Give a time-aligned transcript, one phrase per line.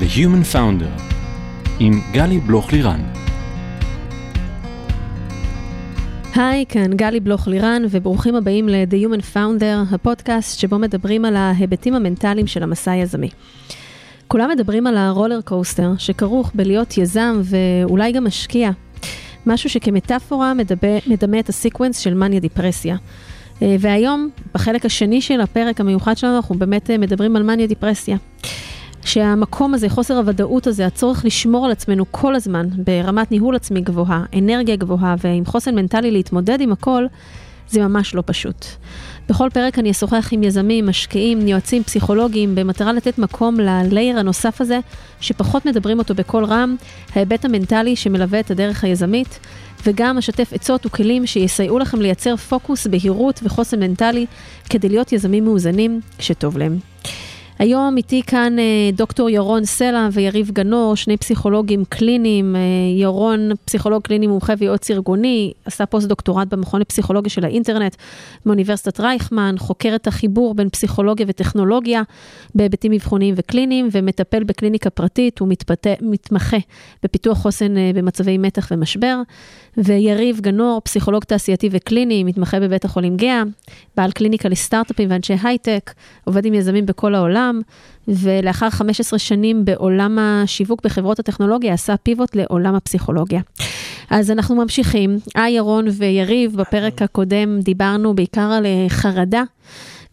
[0.00, 1.02] The Human Founder
[1.80, 3.00] עם גלי בלוך-לירן.
[6.34, 12.46] היי, כאן גלי בלוך-לירן, וברוכים הבאים ל-The Human Founder, הפודקאסט שבו מדברים על ההיבטים המנטליים
[12.46, 13.28] של המסע היזמי.
[14.28, 18.70] כולם מדברים על ה roller coaster שכרוך בלהיות יזם ואולי גם משקיע.
[19.46, 22.96] משהו שכמטאפורה מדמה, מדמה את ה sequence של מניה דיפרסיה.
[23.62, 28.16] אה, והיום, בחלק השני של הפרק המיוחד שלנו, אנחנו באמת אה, מדברים על מניה דיפרסיה.
[29.04, 34.24] שהמקום הזה, חוסר הוודאות הזה, הצורך לשמור על עצמנו כל הזמן ברמת ניהול עצמי גבוהה,
[34.38, 37.06] אנרגיה גבוהה ועם חוסן מנטלי להתמודד עם הכל,
[37.68, 38.66] זה ממש לא פשוט.
[39.28, 44.78] בכל פרק אני אשוחח עם יזמים, משקיעים, יועצים פסיכולוגיים, במטרה לתת מקום ללייר הנוסף הזה,
[45.20, 46.76] שפחות מדברים אותו בקול רם,
[47.14, 49.38] ההיבט המנטלי שמלווה את הדרך היזמית,
[49.86, 54.26] וגם אשתף עצות וכלים שיסייעו לכם לייצר פוקוס, בהירות וחוסן מנטלי,
[54.70, 56.78] כדי להיות יזמים מאוזנים כשטוב להם.
[57.58, 62.56] היום איתי כאן אה, דוקטור ירון סלע ויריב גנור, שני פסיכולוגים קליניים.
[62.56, 62.60] אה,
[62.96, 67.96] ירון, פסיכולוג קליני מומחה ויועץ ארגוני, עשה פוסט דוקטורט במכון לפסיכולוגיה של האינטרנט
[68.46, 72.02] מאוניברסיטת רייכמן, חוקר את החיבור בין פסיכולוגיה וטכנולוגיה
[72.54, 75.48] בהיבטים אבחוניים וקליניים, ומטפל בקליניקה פרטית, הוא
[76.00, 76.56] מתמחה
[77.02, 79.20] בפיתוח חוסן אה, במצבי מתח ומשבר.
[79.76, 83.42] ויריב גנור, פסיכולוג תעשייתי וקליני, מתמחה בבית החולים גאה,
[83.96, 85.92] בעל קליניקה לסטארט-אפים ואנשי הייטק,
[86.24, 87.43] עובד עם יזמים בכל העולם,
[88.08, 93.40] ולאחר 15 שנים בעולם השיווק בחברות הטכנולוגיה, עשה פיבוט לעולם הפסיכולוגיה.
[94.10, 95.18] אז אנחנו ממשיכים.
[95.34, 99.42] היי ירון ויריב, בפרק הקודם דיברנו בעיקר על אה, חרדה.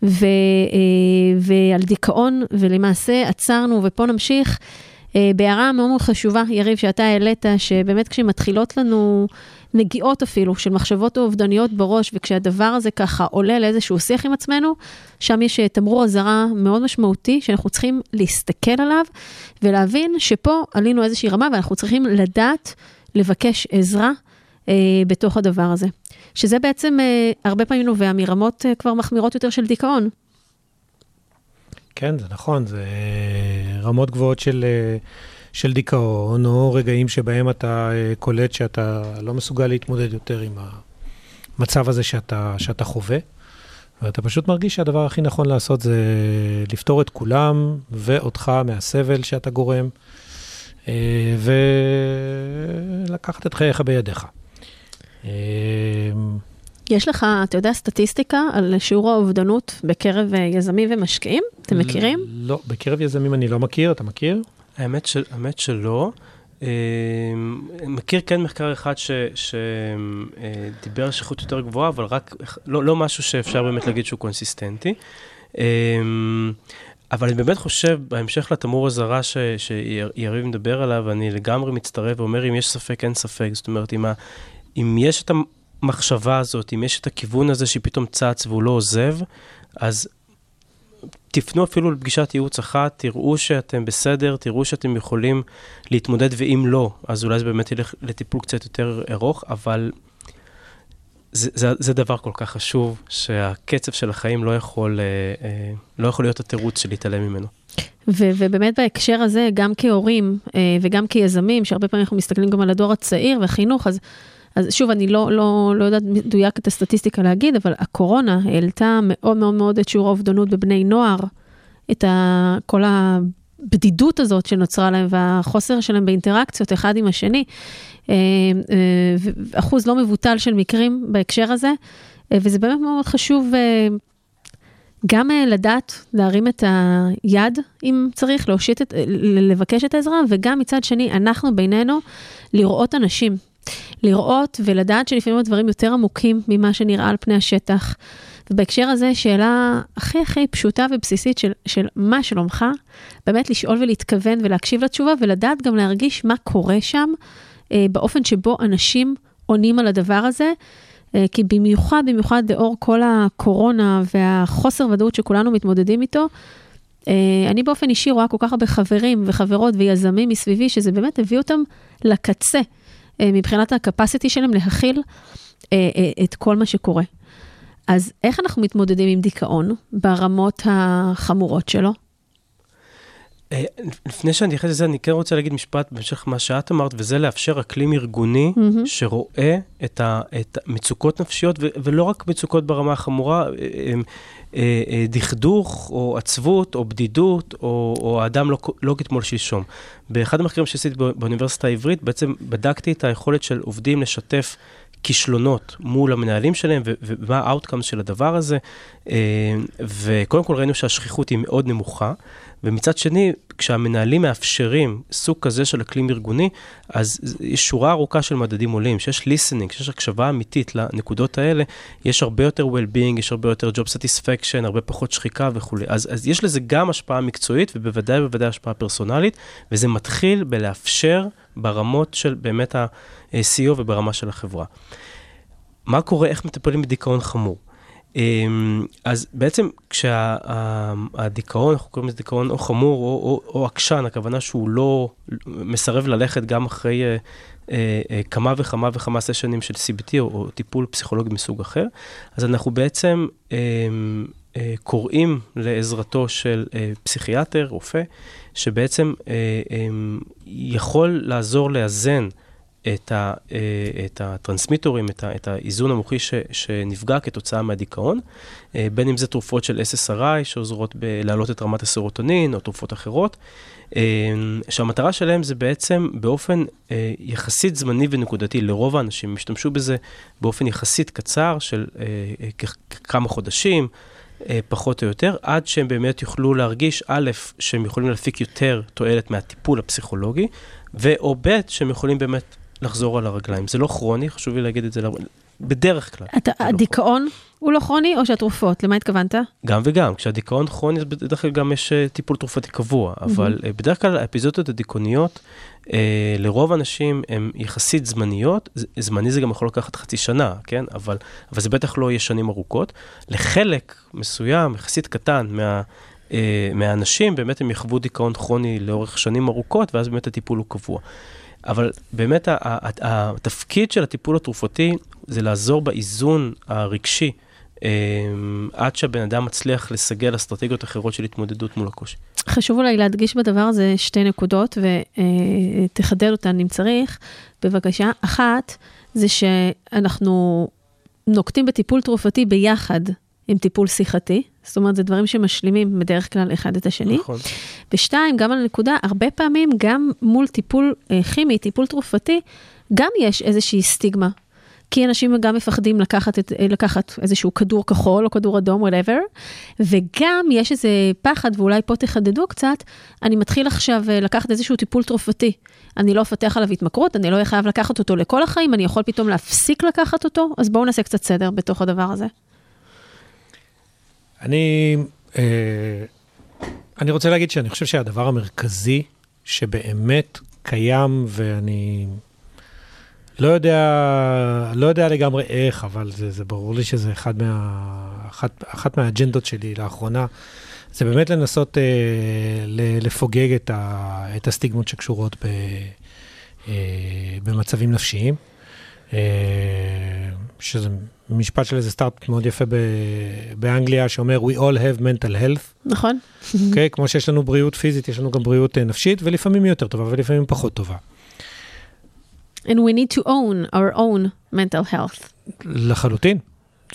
[0.04, 4.60] ו, אה, ועל דיכאון, ולמעשה עצרנו, ופה נמשיך
[5.16, 9.28] אה, בהערה מאוד מאוד חשובה, יריב, שאתה העלית, שבאמת כשמתחילות לנו
[9.74, 14.76] נגיעות אפילו של מחשבות אובדניות בראש, וכשהדבר הזה ככה עולה לאיזשהו שיח עם עצמנו,
[15.20, 19.06] שם יש אה, תמרור אזהרה מאוד משמעותי, שאנחנו צריכים להסתכל עליו
[19.64, 22.76] ולהבין שפה עלינו איזושהי רמה ואנחנו צריכים לדעת
[23.16, 24.12] לבקש עזרה
[24.70, 24.74] אה,
[25.08, 25.88] בתוך הדבר הזה.
[26.36, 30.10] שזה בעצם אה, הרבה פעמים נובע מרמות אה, כבר מחמירות יותר של דיכאון.
[31.96, 32.86] כן, זה נכון, זה
[33.84, 34.66] רמות גבוהות של,
[35.54, 40.58] של דיכאון, או רגעים שבהם אתה אה, קולט שאתה לא מסוגל להתמודד יותר עם
[41.60, 43.18] המצב הזה שאתה, שאתה חווה,
[44.02, 45.96] ואתה פשוט מרגיש שהדבר הכי נכון לעשות זה
[46.74, 49.90] לפתור את כולם ואותך מהסבל שאתה גורם,
[50.88, 51.36] אה,
[53.08, 54.26] ולקחת את חייך בידיך.
[55.26, 55.32] אה,
[56.90, 61.44] יש לך, אתה יודע, סטטיסטיקה על שיעור האובדנות בקרב יזמים ומשקיעים?
[61.62, 62.20] אתם מכירים?
[62.28, 64.42] לא, בקרב יזמים אני לא מכיר, אתה מכיר?
[64.82, 66.12] האמת, של, האמת שלא.
[66.60, 66.64] Uh,
[67.88, 68.94] מכיר כן מחקר אחד
[69.36, 74.20] שדיבר uh, על שכיחות יותר גבוהה, אבל רק, לא, לא משהו שאפשר באמת להגיד שהוא
[74.20, 74.94] קונסיסטנטי.
[75.54, 75.58] Uh,
[77.12, 79.20] אבל אני באמת חושב, בהמשך לתמור אזהרה
[79.58, 83.50] שיריב מדבר עליו, אני לגמרי מצטרף ואומר, אם יש ספק, אין ספק.
[83.54, 84.14] זאת אומרת, אם, ה,
[84.78, 85.32] אם יש את
[85.84, 89.16] המחשבה הזאת, אם יש את הכיוון הזה שפתאום צץ והוא לא עוזב,
[89.78, 90.08] אז
[91.32, 95.44] תפנו אפילו לפגישת ייעוץ אחת, תראו שאתם בסדר, תראו שאתם יכולים
[95.92, 99.92] להתמודד, ואם לא, אז אולי זה באמת ילך לטיפול קצת יותר ארוך, אבל
[101.32, 105.06] זה, זה, זה דבר כל כך חשוב, שהקצב של החיים לא יכול, אה,
[105.48, 107.48] אה, לא יכול להיות התירוץ של להתעלם ממנו.
[108.08, 112.70] ו- ובאמת בהקשר הזה, גם כהורים אה, וגם כיזמים, שהרבה פעמים אנחנו מסתכלים גם על
[112.70, 114.00] הדור הצעיר והחינוך, אז
[114.56, 119.38] אז שוב, אני לא, לא, לא יודעת מדויק את הסטטיסטיקה להגיד, אבל הקורונה העלתה מאוד
[119.38, 121.18] מאוד מאוד את שיעור האובדנות בבני נוער,
[121.92, 127.44] את ה, כל הבדידות הזאת שנוצרה להם והחוסר שלהם באינטראקציות אחד עם השני.
[128.10, 128.16] אה,
[128.72, 129.16] אה,
[129.54, 131.72] אחוז לא מבוטל של מקרים בהקשר הזה,
[132.32, 133.52] אה, וזה באמת מאוד חשוב
[135.06, 136.64] גם לדעת להרים את
[137.24, 138.94] היד, אם צריך, להושיט את,
[139.42, 142.00] לבקש את העזרה, וגם מצד שני, אנחנו בינינו,
[142.54, 143.51] לראות אנשים.
[144.04, 147.96] לראות ולדעת שלפעמים הדברים יותר עמוקים ממה שנראה על פני השטח.
[148.52, 152.66] ובהקשר הזה, שאלה הכי הכי פשוטה ובסיסית של, של מה שלומך,
[153.28, 157.10] באמת לשאול ולהתכוון ולהקשיב לתשובה ולדעת גם להרגיש מה קורה שם,
[157.72, 159.16] אה, באופן שבו אנשים
[159.46, 160.54] עונים על הדבר הזה.
[161.16, 166.28] אה, כי במיוחד, במיוחד לאור כל הקורונה והחוסר ודאות שכולנו מתמודדים איתו,
[167.08, 167.14] אה,
[167.50, 171.60] אני באופן אישי רואה כל כך הרבה חברים וחברות ויזמים מסביבי, שזה באמת הביא אותם
[172.04, 172.60] לקצה.
[173.22, 175.02] אה, מבחינת ה-capacity שלהם להכיל
[175.74, 177.04] אה, אה, את כל מה שקורה.
[177.88, 181.94] אז איך אנחנו מתמודדים עם דיכאון ברמות החמורות שלו?
[183.52, 183.64] אה,
[184.08, 187.60] לפני שאני אתייחס לזה, אני כן רוצה להגיד משפט בהמשך למה שאת אמרת, וזה לאפשר
[187.60, 188.86] אקלים ארגוני מהמם.
[188.86, 190.02] שרואה את
[190.68, 193.94] המצוקות נפשיות, ו- ולא רק מצוקות ברמה החמורה, אה,
[194.56, 199.64] אה, דכדוך, או עצבות, או בדידות, או, או האדם לא, לא כתמול שלשום.
[200.10, 204.56] באחד המחקרים שעשיתי בא- באוניברסיטה העברית, בעצם בדקתי את היכולת של עובדים לשתף
[205.04, 208.58] כישלונות מול המנהלים שלהם, ומה ה-outcome של הדבר הזה.
[209.10, 212.14] אה, וקודם כל ראינו שהשכיחות היא מאוד נמוכה.
[212.64, 216.50] ומצד שני, כשהמנהלים מאפשרים סוג כזה של אקלים ארגוני,
[216.90, 221.64] אז יש שורה ארוכה של מדדים עולים, שיש listening, שיש הקשבה אמיתית לנקודות האלה,
[222.06, 225.86] יש הרבה יותר well-being, יש הרבה יותר job satisfaction, הרבה פחות שחיקה וכולי.
[225.88, 229.38] אז, אז יש לזה גם השפעה מקצועית, ובוודאי ובוודאי השפעה פרסונלית,
[229.72, 232.76] וזה מתחיל בלאפשר ברמות של באמת
[233.34, 234.66] ה-CEO וברמה של החברה.
[235.86, 237.58] מה קורה, איך מטפלים בדיכאון חמור?
[238.16, 244.42] אמ, אז בעצם כשהדיכאון, אנחנו קוראים לזה דיכאון או חמור או, או, או עקשן, הכוונה
[244.42, 245.10] שהוא לא
[245.46, 247.18] מסרב ללכת גם אחרי אה,
[247.72, 251.86] אה, אה, כמה וכמה וכמה סשנים של CBT או, או טיפול פסיכולוגי מסוג אחר,
[252.38, 253.58] אז אנחנו בעצם אה,
[254.58, 258.02] אה, קוראים לעזרתו של אה, פסיכיאטר, רופא,
[258.54, 259.34] שבעצם אה,
[259.72, 259.88] אה,
[260.46, 262.30] יכול לעזור לאזן
[262.88, 263.58] את, ה, אה,
[264.06, 268.20] את הטרנסמיטורים, את, ה, את האיזון המוחי ש, שנפגע כתוצאה מהדיכאון,
[268.76, 273.38] אה, בין אם זה תרופות של SSRI שעוזרות להעלות את רמת הסרוטונין או תרופות אחרות,
[273.96, 274.02] אה,
[274.70, 276.64] שהמטרה שלהם זה בעצם באופן
[277.20, 279.96] יחסית זמני ונקודתי, לרוב האנשים השתמשו בזה
[280.42, 281.86] באופן יחסית קצר של
[283.04, 283.88] כמה חודשים.
[284.70, 289.80] פחות או יותר, עד שהם באמת יוכלו להרגיש, א', שהם יכולים להפיק יותר תועלת מהטיפול
[289.80, 290.48] הפסיכולוגי,
[290.94, 293.68] ואו ב', שהם יכולים באמת לחזור על הרגליים.
[293.68, 295.02] זה לא כרוני, חשוב לי להגיד את זה
[295.62, 296.28] בדרך כלל.
[296.38, 297.30] אתה, הדיכאון לא
[297.60, 298.84] הוא לא כרוני או שהתרופות?
[298.84, 299.36] למה התכוונת?
[299.66, 300.16] גם וגם.
[300.16, 303.74] כשהדיכאון כרוני, אז בדרך כלל גם יש טיפול תרופתי קבוע, אבל mm-hmm.
[303.76, 305.40] בדרך כלל האפיזודות הדיכאוניות,
[305.94, 308.70] אה, לרוב האנשים הן יחסית זמניות,
[309.00, 310.86] זמני זה גם יכול לקחת חצי שנה, כן?
[310.94, 311.18] אבל,
[311.54, 312.94] אבל זה בטח לא יהיה שנים ארוכות.
[313.30, 315.82] לחלק מסוים, יחסית קטן, מה...
[316.30, 316.34] Uh,
[316.74, 321.00] מהאנשים, באמת הם יחוו דיכאון כרוני לאורך שנים ארוכות, ואז באמת הטיפול הוא קבוע.
[321.68, 322.48] אבל באמת
[323.02, 324.92] התפקיד של הטיפול התרופתי
[325.28, 327.32] זה לעזור באיזון הרגשי,
[328.74, 332.18] עד שהבן אדם מצליח לסגל אסטרטגיות אחרות של התמודדות מול הקושי.
[332.50, 337.20] חשוב אולי להדגיש בדבר הזה שתי נקודות, ותחדד אותן אם צריך,
[337.64, 338.12] בבקשה.
[338.22, 338.78] אחת,
[339.14, 340.68] זה שאנחנו
[341.28, 343.02] נוקטים בטיפול תרופתי ביחד
[343.48, 347.16] עם טיפול שיחתי, זאת אומרת, זה דברים שמשלימים בדרך כלל אחד את השני.
[347.18, 347.38] נכון.
[347.94, 352.42] ושתיים, גם על הנקודה, הרבה פעמים גם מול טיפול אה, כימי, טיפול תרופתי,
[352.94, 354.30] גם יש איזושהי סטיגמה.
[354.92, 359.20] כי אנשים גם מפחדים לקחת, את, אה, לקחת איזשהו כדור כחול או כדור אדום, whatever,
[359.80, 360.90] וגם יש איזה
[361.22, 362.84] פחד, ואולי פה תחדדו קצת,
[363.24, 365.52] אני מתחיל עכשיו אה, לקחת איזשהו טיפול תרופתי.
[365.98, 369.04] אני לא אפתח עליו התמכרות, אני לא אהיה חייב לקחת אותו לכל החיים, אני יכול
[369.04, 372.26] פתאום להפסיק לקחת אותו, אז בואו נעשה קצת סדר בתוך הדבר הזה.
[374.42, 374.98] אני,
[375.38, 375.44] אה,
[377.02, 379.04] אני רוצה להגיד שאני חושב שהדבר המרכזי
[379.44, 382.08] שבאמת קיים, ואני
[383.40, 388.64] לא יודע, לא יודע לגמרי איך, אבל זה, זה ברור לי שזה אחד מה, אחת,
[388.68, 390.26] אחת מהאג'נדות שלי לאחרונה,
[390.94, 391.84] זה באמת לנסות אה,
[393.02, 395.48] לפוגג את, ה, את הסטיגמות שקשורות ב,
[396.68, 396.74] אה,
[397.44, 398.36] במצבים נפשיים.
[399.14, 399.20] אה,
[400.60, 400.90] שזה
[401.38, 402.66] משפט של איזה סטארט מאוד יפה
[403.60, 405.86] באנגליה, שאומר We all have mental health.
[405.86, 406.20] נכון.
[406.68, 406.90] אוקיי?
[406.90, 410.04] כמו שיש לנו בריאות פיזית, יש לנו גם בריאות אה, נפשית, ולפעמים היא יותר טובה
[410.10, 410.96] ולפעמים פחות טובה.
[412.66, 415.28] And we need to own our own mental health.
[415.66, 416.38] לחלוטין.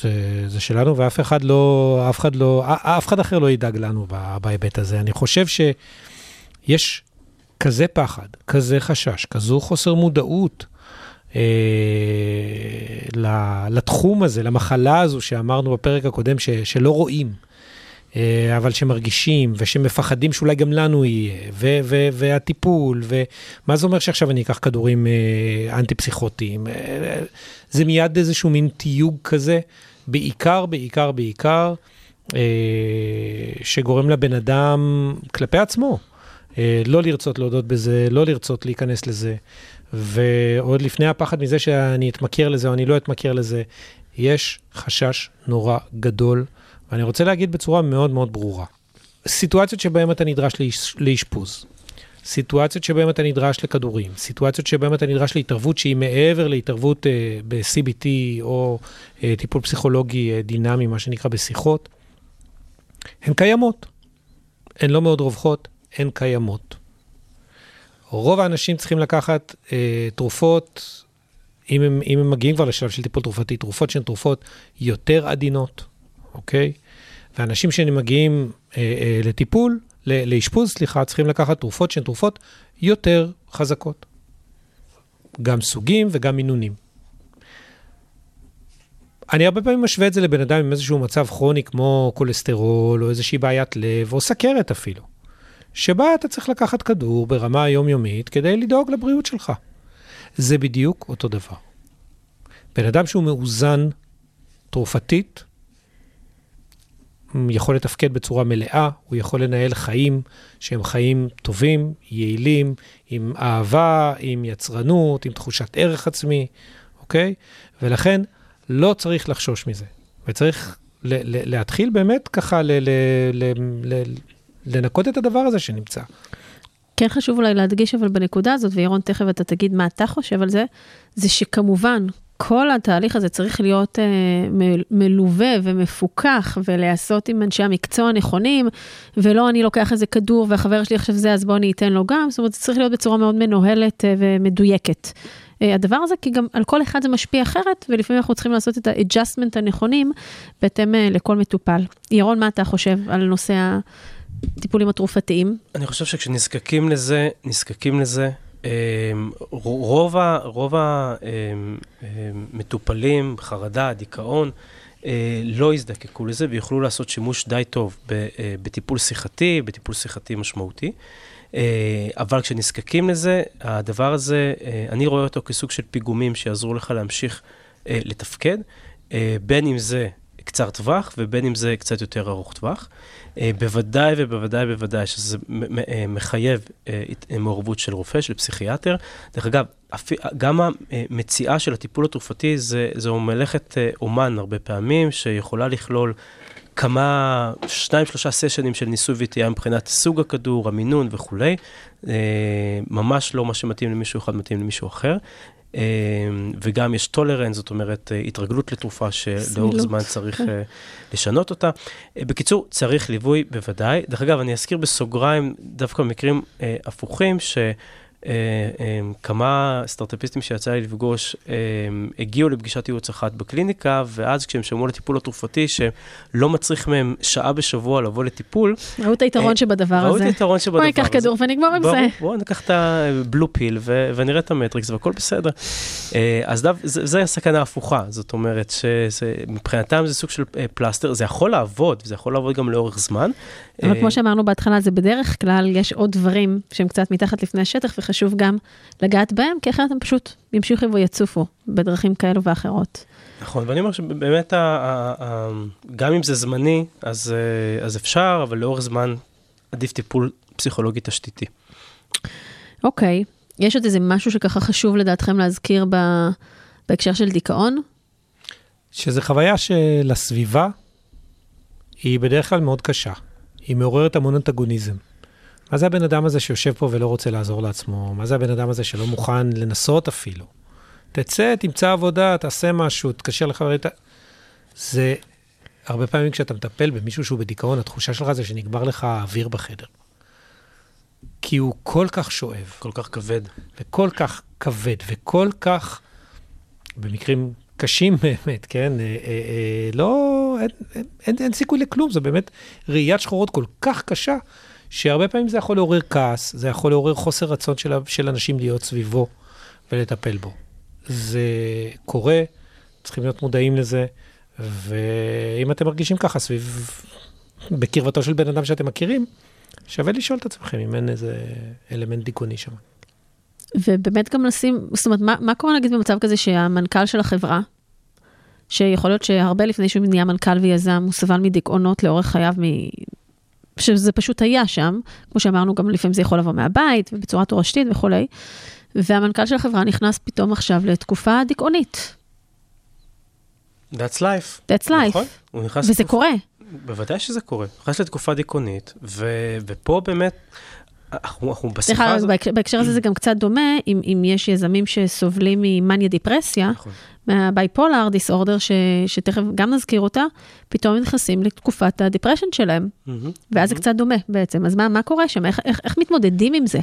[0.01, 4.07] זה, זה שלנו, ואף אחד לא, אף אחד לא, אף אחד אחר לא ידאג לנו
[4.41, 5.01] בהיבט הזה.
[5.01, 7.03] אני חושב שיש
[7.61, 10.67] כזה פחד, כזה חשש, כזו חוסר מודעות
[11.35, 11.41] אה,
[13.71, 17.33] לתחום הזה, למחלה הזו שאמרנו בפרק הקודם, ש, שלא רואים,
[18.17, 24.31] אה, אבל שמרגישים ושמפחדים שאולי גם לנו יהיה, ו, ו, והטיפול, ומה זה אומר שעכשיו
[24.31, 26.67] אני אקח כדורים אה, אנטי-פסיכוטיים?
[27.71, 29.61] זה מיד איזשהו מין תיוג כזה,
[30.07, 31.75] בעיקר, בעיקר, בעיקר,
[33.63, 35.99] שגורם לבן אדם כלפי עצמו.
[36.87, 39.37] לא לרצות להודות בזה, לא לרצות להיכנס לזה.
[39.97, 43.63] ועוד לפני הפחד מזה שאני אתמכר לזה או אני לא אתמכר לזה,
[44.19, 46.45] יש חשש נורא גדול,
[46.93, 48.65] ואני רוצה להגיד בצורה מאוד מאוד ברורה.
[49.29, 50.53] סיטואציות שבהן אתה נדרש
[50.99, 51.67] לאשפוז,
[52.25, 58.07] סיטואציות שבהן אתה נדרש לכדורים, סיטואציות שבהן אתה נדרש להתערבות שהיא מעבר להתערבות אה, ב-CBT
[58.41, 58.79] או
[59.23, 61.89] אה, טיפול פסיכולוגי אה, דינמי, מה שנקרא בשיחות,
[63.23, 63.87] הן קיימות.
[64.81, 66.77] הן לא מאוד רווחות, הן קיימות.
[68.11, 71.05] רוב האנשים צריכים לקחת אה, תרופות,
[71.71, 74.45] אם הם, אם הם מגיעים כבר לשלב של טיפול תרופתי, תרופות שהן תרופות
[74.81, 75.85] יותר עדינות,
[76.35, 76.73] אוקיי?
[77.39, 82.39] ואנשים שמגיעים אה, אה, לטיפול, לאשפוז, סליחה, צריכים לקחת תרופות שהן תרופות
[82.83, 84.07] יותר חזקות.
[85.43, 86.75] גם סוגים וגם מינונים.
[89.33, 93.11] אני הרבה פעמים משווה את זה לבן אדם עם איזשהו מצב כרוני כמו כולסטרול, או
[93.11, 95.03] איזושהי בעיית לב, או סכרת אפילו,
[95.77, 99.53] שבה אתה צריך לקחת כדור ברמה היומיומית כדי לדאוג לבריאות שלך.
[100.37, 101.57] זה בדיוק אותו דבר.
[102.77, 103.89] בן אדם שהוא מאוזן
[104.71, 105.45] תרופתית,
[107.51, 110.23] יכול לתפקד בצורה מלאה, הוא יכול לנהל חיים
[110.61, 112.75] שהם חיים טובים, יעילים,
[113.11, 116.47] עם אהבה, עם יצרנות, עם תחושת ערך עצמי,
[117.01, 117.35] אוקיי?
[117.83, 118.21] ולכן
[118.69, 119.85] לא צריך לחשוש מזה,
[120.29, 122.73] וצריך ל- ל- להתחיל באמת ככה ל-
[123.33, 123.53] ל-
[123.85, 124.03] ל-
[124.67, 126.01] לנקות את הדבר הזה שנמצא.
[126.97, 130.49] כן חשוב אולי להדגיש אבל בנקודה הזאת, וירון תכף אתה תגיד מה אתה חושב על
[130.49, 130.65] זה,
[131.15, 132.07] זה שכמובן
[132.37, 134.03] כל התהליך הזה צריך להיות uh,
[134.91, 138.69] מלווה ומפוקח ולהיעשות עם אנשי המקצוע הנכונים,
[139.17, 142.31] ולא אני לוקח איזה כדור והחבר שלי עכשיו זה, אז בוא אני אתן לו גם,
[142.31, 145.07] זאת אומרת, זה צריך להיות בצורה מאוד מנוהלת uh, ומדויקת.
[145.07, 148.79] Uh, הדבר הזה, כי גם על כל אחד זה משפיע אחרת, ולפעמים אנחנו צריכים לעשות
[148.79, 150.13] את ה-adjustment הנכונים
[150.63, 151.83] בהתאם uh, לכל מטופל.
[152.11, 153.79] ירון, מה אתה חושב על נושא
[154.57, 155.59] הטיפולים התרופתיים?
[155.75, 158.31] אני חושב שכשנזקקים לזה, נזקקים לזה.
[158.65, 158.71] אמ,
[159.51, 160.75] רוב, רוב
[162.03, 164.51] המטופלים, אמ, חרדה, דיכאון,
[165.07, 170.93] אה, לא יזדקקו לזה ויוכלו לעשות שימוש די טוב אה, בטיפול שיחתי, בטיפול שיחתי משמעותי.
[171.55, 174.55] אה, אבל כשנזקקים לזה, הדבר הזה,
[174.89, 177.43] אני רואה אותו כסוג של פיגומים שיעזרו לך להמשיך
[177.87, 178.59] לתפקד,
[179.43, 180.09] בין אם זה
[180.47, 182.89] קצר טווח ובין אם זה קצת יותר ארוך טווח.
[183.39, 185.39] אה, בוודאי ובוודאי בוודאי שזה
[185.89, 187.03] אה, מחייב אה,
[187.39, 188.97] מעורבות של רופא, של פסיכיאטר.
[189.35, 189.65] דרך אגב,
[190.37, 190.61] גם
[190.91, 196.15] המציאה של הטיפול התרופתי זה, זו מלאכת אומן הרבה פעמים, שיכולה לכלול
[196.77, 201.57] כמה, שניים, שלושה סשנים של ניסוי וטעייה מבחינת סוג הכדור, המינון וכולי.
[202.91, 205.17] ממש לא מה שמתאים למישהו אחד מתאים למישהו אחר.
[205.75, 205.81] אמ,
[206.63, 210.41] וגם יש טולרנס, זאת אומרת, אה, התרגלות לתרופה שלאורך זמן צריך.
[210.41, 210.63] אה,
[211.13, 211.71] לשנות אותה.
[212.17, 214.03] אה, בקיצור, צריך ליווי בוודאי.
[214.09, 216.43] דרך אגב, אני אזכיר בסוגריים דווקא מקרים
[216.87, 217.59] הפוכים, ש...
[218.27, 218.33] אה,
[218.81, 221.55] אה, כמה סטארט-אפיסטים שיצא לי לפגוש אה,
[222.19, 228.03] הגיעו לפגישת ייעוץ אחת בקליניקה, ואז כשהם שמעו לטיפול התרופתי, שלא מצריך מהם שעה בשבוע
[228.03, 228.75] לבוא לטיפול.
[229.05, 230.07] ראו את היתרון שבדבר הזה.
[230.07, 230.93] ראו את היתרון שבדבר הזה.
[230.93, 232.07] בואי ניקח כדור ונגמור עם זה.
[232.21, 233.79] בואו ניקח את הבלו פיל
[234.15, 235.51] ונראה את המטריקס והכל בסדר.
[236.45, 238.73] אז זה הסכנה ההפוכה, זאת אומרת
[239.11, 243.31] שמבחינתם זה סוג של פלסטר, זה יכול לעבוד, זה יכול לעבוד גם לאורך זמן.
[243.83, 247.95] אבל כמו שאמרנו בהתחלה, זה בדרך כלל, יש עוד דברים שהם קצת מתחת לפני השטח,
[247.99, 248.57] וחשוב גם
[249.03, 253.05] לגעת בהם, כי אחרת הם פשוט ימשיכו ויצופו בדרכים כאלו ואחרות.
[253.43, 254.53] נכון, ואני אומר שבאמת,
[255.97, 259.15] גם אם זה זמני, אז, אה, אז אפשר, אבל לאורך זמן
[259.73, 261.45] עדיף טיפול פסיכולוגי תשתיתי.
[262.85, 263.25] אוקיי,
[263.59, 265.97] יש עוד איזה משהו שככה חשוב לדעתכם להזכיר ב,
[266.89, 267.81] בהקשר של דיכאון?
[268.91, 270.69] שזה חוויה שלסביבה
[272.03, 273.13] היא בדרך כלל מאוד קשה.
[273.61, 274.95] היא מעוררת המון אנטגוניזם.
[275.71, 278.15] מה זה הבן אדם הזה שיושב פה ולא רוצה לעזור לעצמו?
[278.15, 280.47] מה זה הבן אדם הזה שלא מוכן לנסות אפילו?
[281.13, 283.79] תצא, תמצא עבודה, תעשה משהו, תקשר לחברים.
[284.77, 285.15] זה,
[285.87, 289.87] הרבה פעמים כשאתה מטפל במישהו שהוא בדיכאון, התחושה שלך זה שנגמר לך האוויר בחדר.
[291.43, 292.73] כי הוא כל כך שואב.
[292.79, 293.41] כל כך כבד.
[293.81, 296.01] וכל כך כבד, וכל כך,
[296.97, 298.93] במקרים קשים באמת, כן?
[299.01, 302.51] אה, אה, אה, לא, אין, אין, אין, אין סיכוי לכלום, זה באמת
[302.89, 304.37] ראיית שחורות כל כך קשה,
[304.91, 308.83] שהרבה פעמים זה יכול לעורר כעס, זה יכול לעורר חוסר רצון של, של אנשים להיות
[308.83, 309.27] סביבו
[309.93, 310.53] ולטפל בו.
[311.07, 311.41] זה
[312.05, 312.43] קורה,
[313.05, 314.07] צריכים להיות מודעים לזה,
[314.59, 316.91] ואם אתם מרגישים ככה סביב,
[317.71, 319.27] בקרבתו של בן אדם שאתם מכירים,
[319.87, 321.45] שווה לשאול את עצמכם אם אין איזה
[321.93, 322.73] אלמנט דיכאוני שם.
[323.75, 327.61] ובאמת גם לשים, זאת אומרת, מה, מה קורה נגיד במצב כזה שהמנכ"ל של החברה,
[328.69, 332.55] שיכול להיות שהרבה לפני שהוא נהיה מנכ"ל ויזם, הוא סבל מדיכאונות לאורך חייו.
[333.79, 338.27] שזה פשוט היה שם, כמו שאמרנו, גם לפעמים זה יכול לבוא מהבית ובצורה תורשתית וכולי,
[338.95, 342.17] והמנכ"ל של החברה נכנס פתאום עכשיו לתקופה דיכאונית.
[343.95, 344.61] That's life.
[344.73, 345.09] That's life.
[345.09, 345.25] נכון?
[345.77, 346.11] וזה לתקופ...
[346.11, 346.31] קורה.
[346.85, 347.67] בוודאי שזה קורה.
[347.81, 349.27] נכנס לתקופה דיכאונית, ו...
[349.67, 350.35] ופה באמת...
[351.13, 352.31] אנחנו, אנחנו בשיחה הזאת...
[352.55, 356.93] בהקשר הזה זה גם קצת דומה, אם, אם יש יזמים שסובלים ממאניה דיפרסיה, נכון.
[357.27, 358.57] מה bipolar disorder,
[359.07, 360.23] שתכף גם נזכיר אותה,
[360.69, 362.89] פתאום נכנסים לתקופת ה depression שלהם,
[363.53, 364.67] ואז זה קצת דומה בעצם.
[364.67, 365.47] אז מה, מה קורה שם?
[365.47, 366.79] איך, איך, איך מתמודדים עם זה?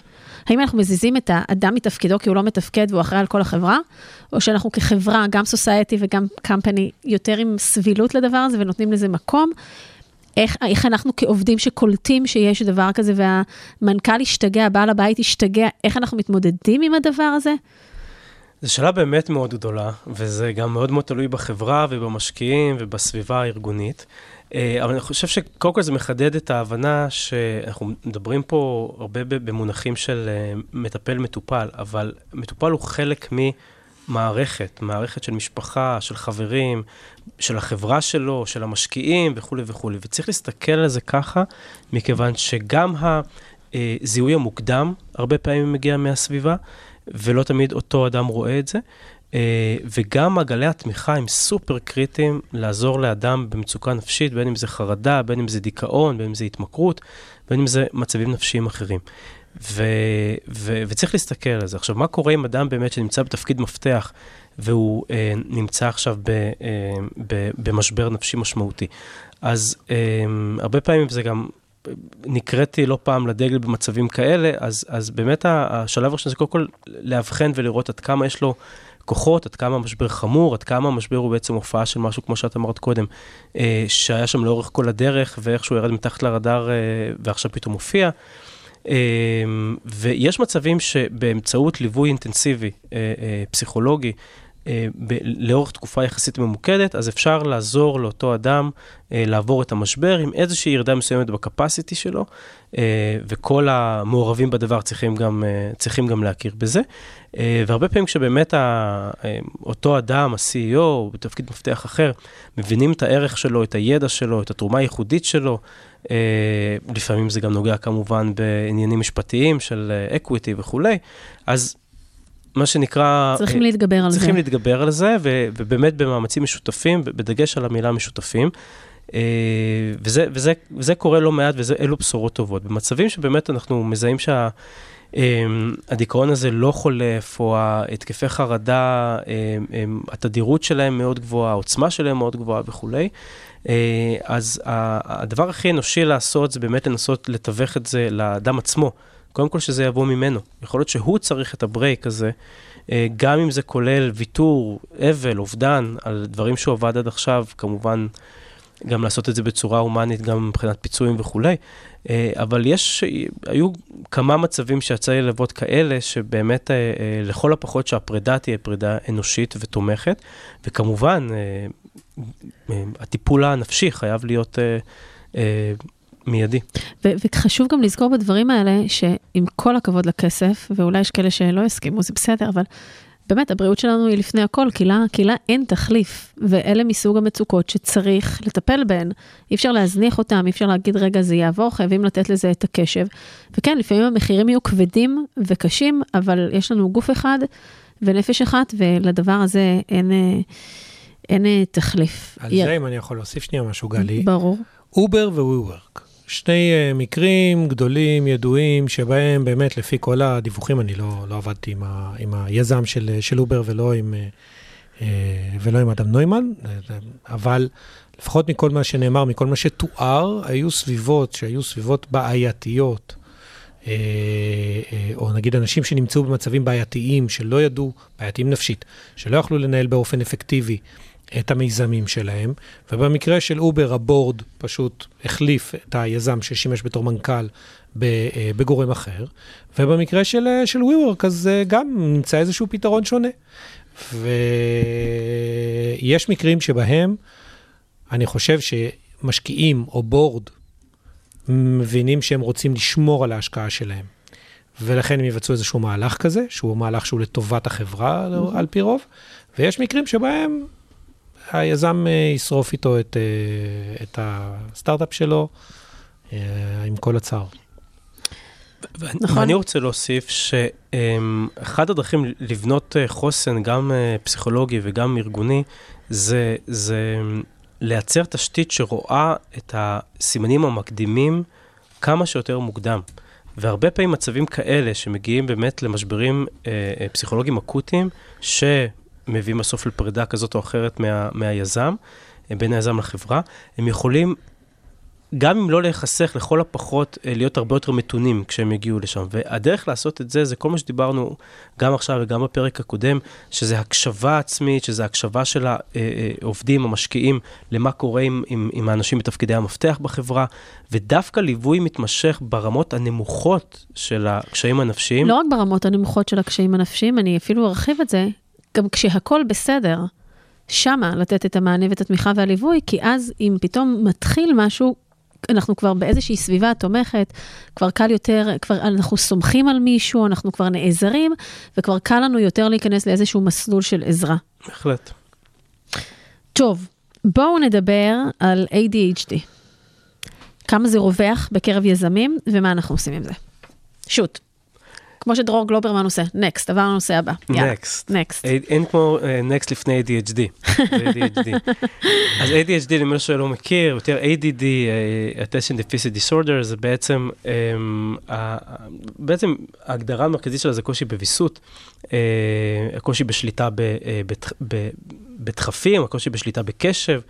[0.46, 3.78] האם אנחנו מזיזים את האדם מתפקידו כי הוא לא מתפקד והוא אחראי על כל החברה,
[4.34, 9.52] או שאנחנו כחברה, גם society וגם company, יותר עם סבילות לדבר הזה ונותנים לזה מקום?
[10.38, 16.18] איך, איך אנחנו כעובדים שקולטים שיש דבר כזה והמנכ"ל השתגע, בעל הבית השתגע, איך אנחנו
[16.18, 17.54] מתמודדים עם הדבר הזה?
[18.64, 24.06] זו שאלה באמת מאוד גדולה, וזה גם מאוד מאוד תלוי בחברה ובמשקיעים ובסביבה הארגונית.
[24.56, 29.96] אה, אבל אני חושב שקודם כל זה מחדד את ההבנה שאנחנו מדברים פה הרבה במונחים
[29.96, 33.34] של אה, מטפל-מטופל, אבל מטופל הוא חלק
[34.08, 36.84] ממערכת, מערכת של משפחה, של חברים,
[37.40, 39.98] של החברה שלו, של המשקיעים וכולי וכולי.
[40.02, 41.44] וצריך להסתכל על זה ככה,
[41.94, 42.96] מכיוון שגם
[43.74, 46.56] הזיהוי המוקדם הרבה פעמים מגיע מהסביבה,
[47.08, 48.80] ולא תמיד אותו אדם רואה את זה.
[49.34, 55.22] אה, וגם מעגלי התמיכה הם סופר קריטיים לעזור לאדם במצוקה נפשית, בין אם זה חרדה,
[55.22, 57.02] בין אם זה דיכאון, בין אם זה התמכרות,
[57.50, 59.00] בין אם זה מצבים נפשיים אחרים.
[59.62, 59.84] ו,
[60.48, 61.78] ו, וצריך להסתכל על זה.
[61.78, 64.14] עכשיו, מה קורה עם אדם באמת שנמצא בתפקיד מפתח
[64.60, 66.52] והוא אה, נמצא עכשיו ב, אה,
[67.28, 68.88] ב, במשבר נפשי משמעותי?
[69.42, 70.26] אז אה,
[70.60, 71.48] הרבה פעמים זה גם
[72.26, 77.52] נקראתי לא פעם לדגל במצבים כאלה, אז, אז באמת השלב הראשון זה קודם כל לאבחן
[77.56, 78.56] ולראות עד כמה יש לו
[79.06, 82.56] כוחות, עד כמה המשבר חמור, עד כמה המשבר הוא בעצם הופעה של משהו, כמו שאת
[82.56, 83.06] אמרת קודם,
[83.58, 86.76] אה, שהיה שם לאורך כל הדרך, ואיכשהו ירד מתחת לרדאר אה,
[87.20, 88.10] ועכשיו פתאום מופיע.
[88.90, 88.94] אה,
[89.86, 92.72] ויש מצבים שבאמצעות ליווי אינטנסיבי,
[93.52, 94.12] פסיכולוגי,
[95.08, 98.70] ב- לאורך תקופה יחסית ממוקדת, אז אפשר לעזור לאותו אדם
[99.12, 102.26] אה, לעבור את המשבר עם איזושהי ירידה מסוימת בקפסיטי שלו,
[102.78, 106.82] אה, וכל המעורבים בדבר צריכים גם, אה, צריכים גם להכיר בזה.
[107.38, 109.12] אה, והרבה פעמים כשבאמת אה,
[109.66, 112.12] אותו אדם, ה-CEO, בתפקיד מפתח אחר,
[112.58, 115.60] מבינים את הערך שלו, את הידע שלו, את התרומה הייחודית שלו,
[116.12, 120.98] אה, לפעמים זה גם נוגע כמובן בעניינים משפטיים של אקוויטי וכולי,
[121.48, 121.76] אז
[122.56, 123.36] מה שנקרא...
[123.38, 124.20] צריכים אה, להתגבר על צריכים זה.
[124.20, 128.50] צריכים להתגבר על זה, ו, ובאמת במאמצים משותפים, בדגש על המילה משותפים.
[129.14, 129.20] אה,
[130.02, 132.64] וזה, וזה, וזה קורה לא מעט, ואלו בשורות טובות.
[132.64, 134.18] במצבים שבאמת אנחנו מזהים
[135.14, 137.58] שהדיכאון אה, הזה לא חולף, או
[137.94, 139.18] התקפי חרדה,
[140.12, 143.10] התדירות שלהם מאוד גבוהה, העוצמה שלהם מאוד גבוהה וכולי,
[144.24, 148.92] אז הדבר הכי אנושי לעשות זה באמת לנסות לתווך את זה לאדם עצמו.
[149.34, 150.40] קודם כל שזה יבוא ממנו.
[150.64, 152.32] יכול להיות שהוא צריך את הברייק הזה,
[152.92, 158.08] אה, גם אם זה כולל ויתור, אבל, אובדן, על דברים שהוא עבד עד עכשיו, כמובן,
[158.88, 161.56] גם לעשות את זה בצורה הומנית, גם מבחינת פיצויים וכולי.
[162.10, 163.04] אה, אבל יש,
[163.48, 163.70] היו
[164.12, 166.76] כמה מצבים שיצא לי ללוות כאלה, שבאמת אה,
[167.24, 170.22] לכל הפחות שהפרידה תהיה פרידה אנושית ותומכת,
[170.68, 171.28] וכמובן,
[173.00, 174.60] הטיפול הנפשי חייב להיות
[176.28, 176.60] מיידי.
[177.06, 182.14] וחשוב גם לזכור בדברים האלה, שעם כל הכבוד לכסף, ואולי יש כאלה שלא יסכימו, זה
[182.16, 182.64] בסדר, אבל
[183.30, 187.70] באמת, הבריאות שלנו היא לפני הכל, כי לה, כי לה אין תחליף, ואלה מסוג המצוקות
[187.70, 189.12] שצריך לטפל בהן.
[189.52, 193.06] אי אפשר להזניח אותן, אי אפשר להגיד, רגע, זה יעבור, חייבים לתת לזה את הקשב.
[193.58, 197.40] וכן, לפעמים המחירים יהיו כבדים וקשים, אבל יש לנו גוף אחד
[198.02, 200.12] ונפש אחת, ולדבר הזה אין...
[201.30, 202.38] אין תחליף.
[202.40, 202.64] על י...
[202.64, 204.22] זה, אם אני יכול להוסיף שנייה משהו, גלי.
[204.22, 204.58] ברור.
[204.96, 206.00] אובר ו-WeWork.
[206.28, 211.84] שני uh, מקרים גדולים, ידועים, שבהם באמת, לפי כל הדיווחים, אני לא, לא עבדתי עם,
[211.84, 214.14] ה, עם היזם של, של אובר ולא עם,
[215.00, 215.04] uh,
[215.60, 216.44] ולא עם אדם נוימן,
[217.30, 217.70] אבל
[218.20, 223.16] לפחות מכל מה שנאמר, מכל מה שתואר, היו סביבות שהיו סביבות בעייתיות.
[225.16, 230.78] או נגיד אנשים שנמצאו במצבים בעייתיים, שלא ידעו, בעייתיים נפשית, שלא יכלו לנהל באופן אפקטיבי
[231.40, 232.54] את המיזמים שלהם,
[232.92, 237.48] ובמקרה של אובר ה board פשוט החליף את היזם ששימש בתור מנכ"ל
[238.02, 239.26] אה, בגורם אחר,
[239.80, 243.28] ובמקרה של, אה, של WeWork אז אה, גם נמצא איזשהו פתרון שונה.
[246.02, 247.16] ויש מקרים שבהם
[248.12, 250.44] אני חושב שמשקיעים או board
[251.48, 254.06] מבינים שהם רוצים לשמור על ההשקעה שלהם.
[254.82, 258.58] ולכן הם יבצעו איזשהו מהלך כזה, שהוא מהלך שהוא לטובת החברה mm-hmm.
[258.58, 259.02] על פי רוב,
[259.60, 260.64] ויש מקרים שבהם
[261.52, 265.50] היזם אה, ישרוף איתו את, אה, את הסטארט-אפ שלו
[266.34, 266.40] אה,
[266.88, 267.46] עם כל הצער.
[269.22, 269.38] נכון.
[269.38, 273.92] ואני רוצה להוסיף שאחד הדרכים לבנות חוסן, גם
[274.24, 275.64] פסיכולוגי וגם ארגוני,
[276.10, 277.22] זה, זה
[277.82, 281.44] לייצר תשתית שרואה את הסימנים המקדימים
[282.02, 283.00] כמה שיותר מוקדם.
[283.58, 288.10] והרבה פעמים מצבים כאלה שמגיעים באמת למשברים אה, פסיכולוגיים אקוטיים,
[288.42, 288.64] ש...
[289.28, 291.96] מביאים בסוף לפרידה כזאת או אחרת מה, מהיזם,
[292.50, 293.42] בין היזם לחברה,
[293.78, 294.36] הם יכולים
[295.38, 299.26] גם אם לא להיחסך, לכל הפחות אה, להיות הרבה יותר מתונים כשהם יגיעו לשם.
[299.32, 301.36] והדרך לעשות את זה, זה כל מה שדיברנו
[301.80, 303.20] גם עכשיו וגם בפרק הקודם,
[303.52, 307.40] שזה הקשבה עצמית, שזה הקשבה של העובדים, אה, אה, המשקיעים,
[307.72, 310.46] למה קורה עם, עם, עם האנשים בתפקידי המפתח בחברה,
[310.92, 315.28] ודווקא ליווי מתמשך ברמות הנמוכות של הקשיים הנפשיים.
[315.28, 318.28] לא רק ברמות הנמוכות של הקשיים הנפשיים, אני אפילו ארחיב את זה,
[318.78, 320.00] גם כשהכול בסדר.
[320.68, 324.96] שמה לתת את המענה ואת התמיכה והליווי, כי אז אם פתאום מתחיל משהו,
[325.50, 327.34] אנחנו כבר באיזושהי סביבה תומכת,
[327.76, 331.34] כבר קל יותר, כבר אנחנו סומכים על מישהו, אנחנו כבר נעזרים,
[331.78, 334.36] וכבר קל לנו יותר להיכנס לאיזשהו מסלול של עזרה.
[334.68, 335.12] בהחלט.
[336.54, 336.88] טוב,
[337.26, 339.40] בואו נדבר על ADHD.
[340.68, 343.32] כמה זה רווח בקרב יזמים, ומה אנחנו עושים עם זה.
[344.08, 344.40] שוט.
[345.24, 347.34] כמו שדרור גלוברמן עושה, נקסט, עבר לנושא הבא.
[347.50, 348.12] נקסט.
[348.12, 348.46] נקסט.
[348.46, 350.40] אין כמו נקסט uh, לפני ADHD.
[352.42, 357.48] אז ADHD, למי שלא מכיר, יותר ADD, uh, attention deficit disorder, זה בעצם, uh,
[359.20, 359.56] בעצם
[359.86, 361.60] ההגדרה המרכזית שלה זה קושי בוויסות,
[362.04, 362.10] uh,
[362.98, 363.70] הקושי בשליטה
[365.40, 367.22] בדחפים, הקושי בשליטה בקשב.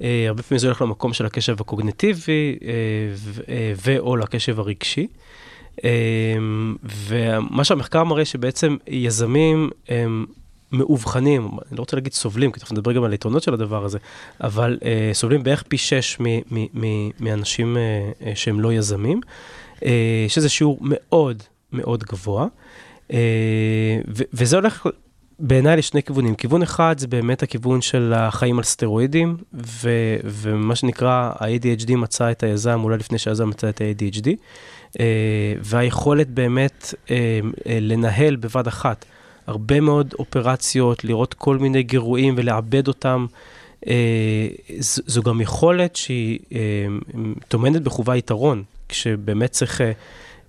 [0.00, 1.60] הרבה פעמים זה הולך למקום של הקשב uh,
[3.84, 5.06] ו/או לקשב הרגשי.
[5.84, 6.76] אמ,
[7.08, 10.26] ומה שהמחקר מראה שבעצם יזמים הם
[10.72, 13.98] מאובחנים, אני לא רוצה להגיד סובלים, כי תכף נדבר גם על היתרונות של הדבר הזה,
[14.40, 16.18] אבל uh, סובלים בערך פי שש
[17.20, 19.20] מאנשים uh, uh, שהם לא יזמים,
[19.76, 19.82] uh,
[20.28, 22.46] שזה שיעור מאוד מאוד גבוה,
[23.08, 23.12] uh,
[24.32, 24.86] וזה הולך
[25.38, 26.34] בעיניי לשני כיוונים.
[26.34, 32.42] כיוון אחד זה באמת הכיוון של החיים על סטרואידים, ו- ומה שנקרא, ה-ADHD מצא את
[32.42, 34.28] היזם, אולי לפני שהיזם מצא את ה-ADHD.
[35.00, 35.04] אה,
[35.60, 39.04] והיכולת באמת אה, אה, לנהל בבת אחת
[39.46, 43.26] הרבה מאוד אופרציות, לראות כל מיני גירויים ולעבד אותם.
[44.80, 46.38] זו גם יכולת שהיא
[47.48, 49.80] טומנת בחובה יתרון, כשבאמת צריך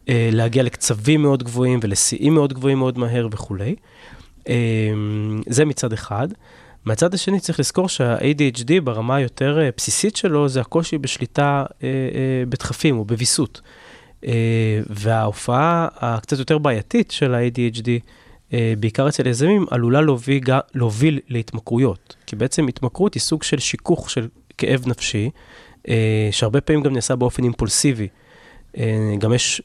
[0.07, 3.75] להגיע לקצבים מאוד גבוהים ולשיאים מאוד גבוהים מאוד מהר וכולי.
[5.49, 6.27] זה מצד אחד.
[6.85, 11.65] מהצד השני צריך לזכור שה-ADHD ברמה היותר בסיסית שלו זה הקושי בשליטה
[12.49, 13.61] בדחפים או בוויסות.
[14.27, 17.87] אה, וההופעה הקצת יותר בעייתית של ה-ADHD,
[18.53, 22.15] אה, בעיקר אצל יזמים, עלולה להוביל, להוביל להתמכרויות.
[22.25, 25.29] כי בעצם התמכרות היא סוג של שיכוך של כאב נפשי,
[25.89, 28.07] אה, שהרבה פעמים גם נעשה באופן אימפולסיבי.
[29.19, 29.61] גם יש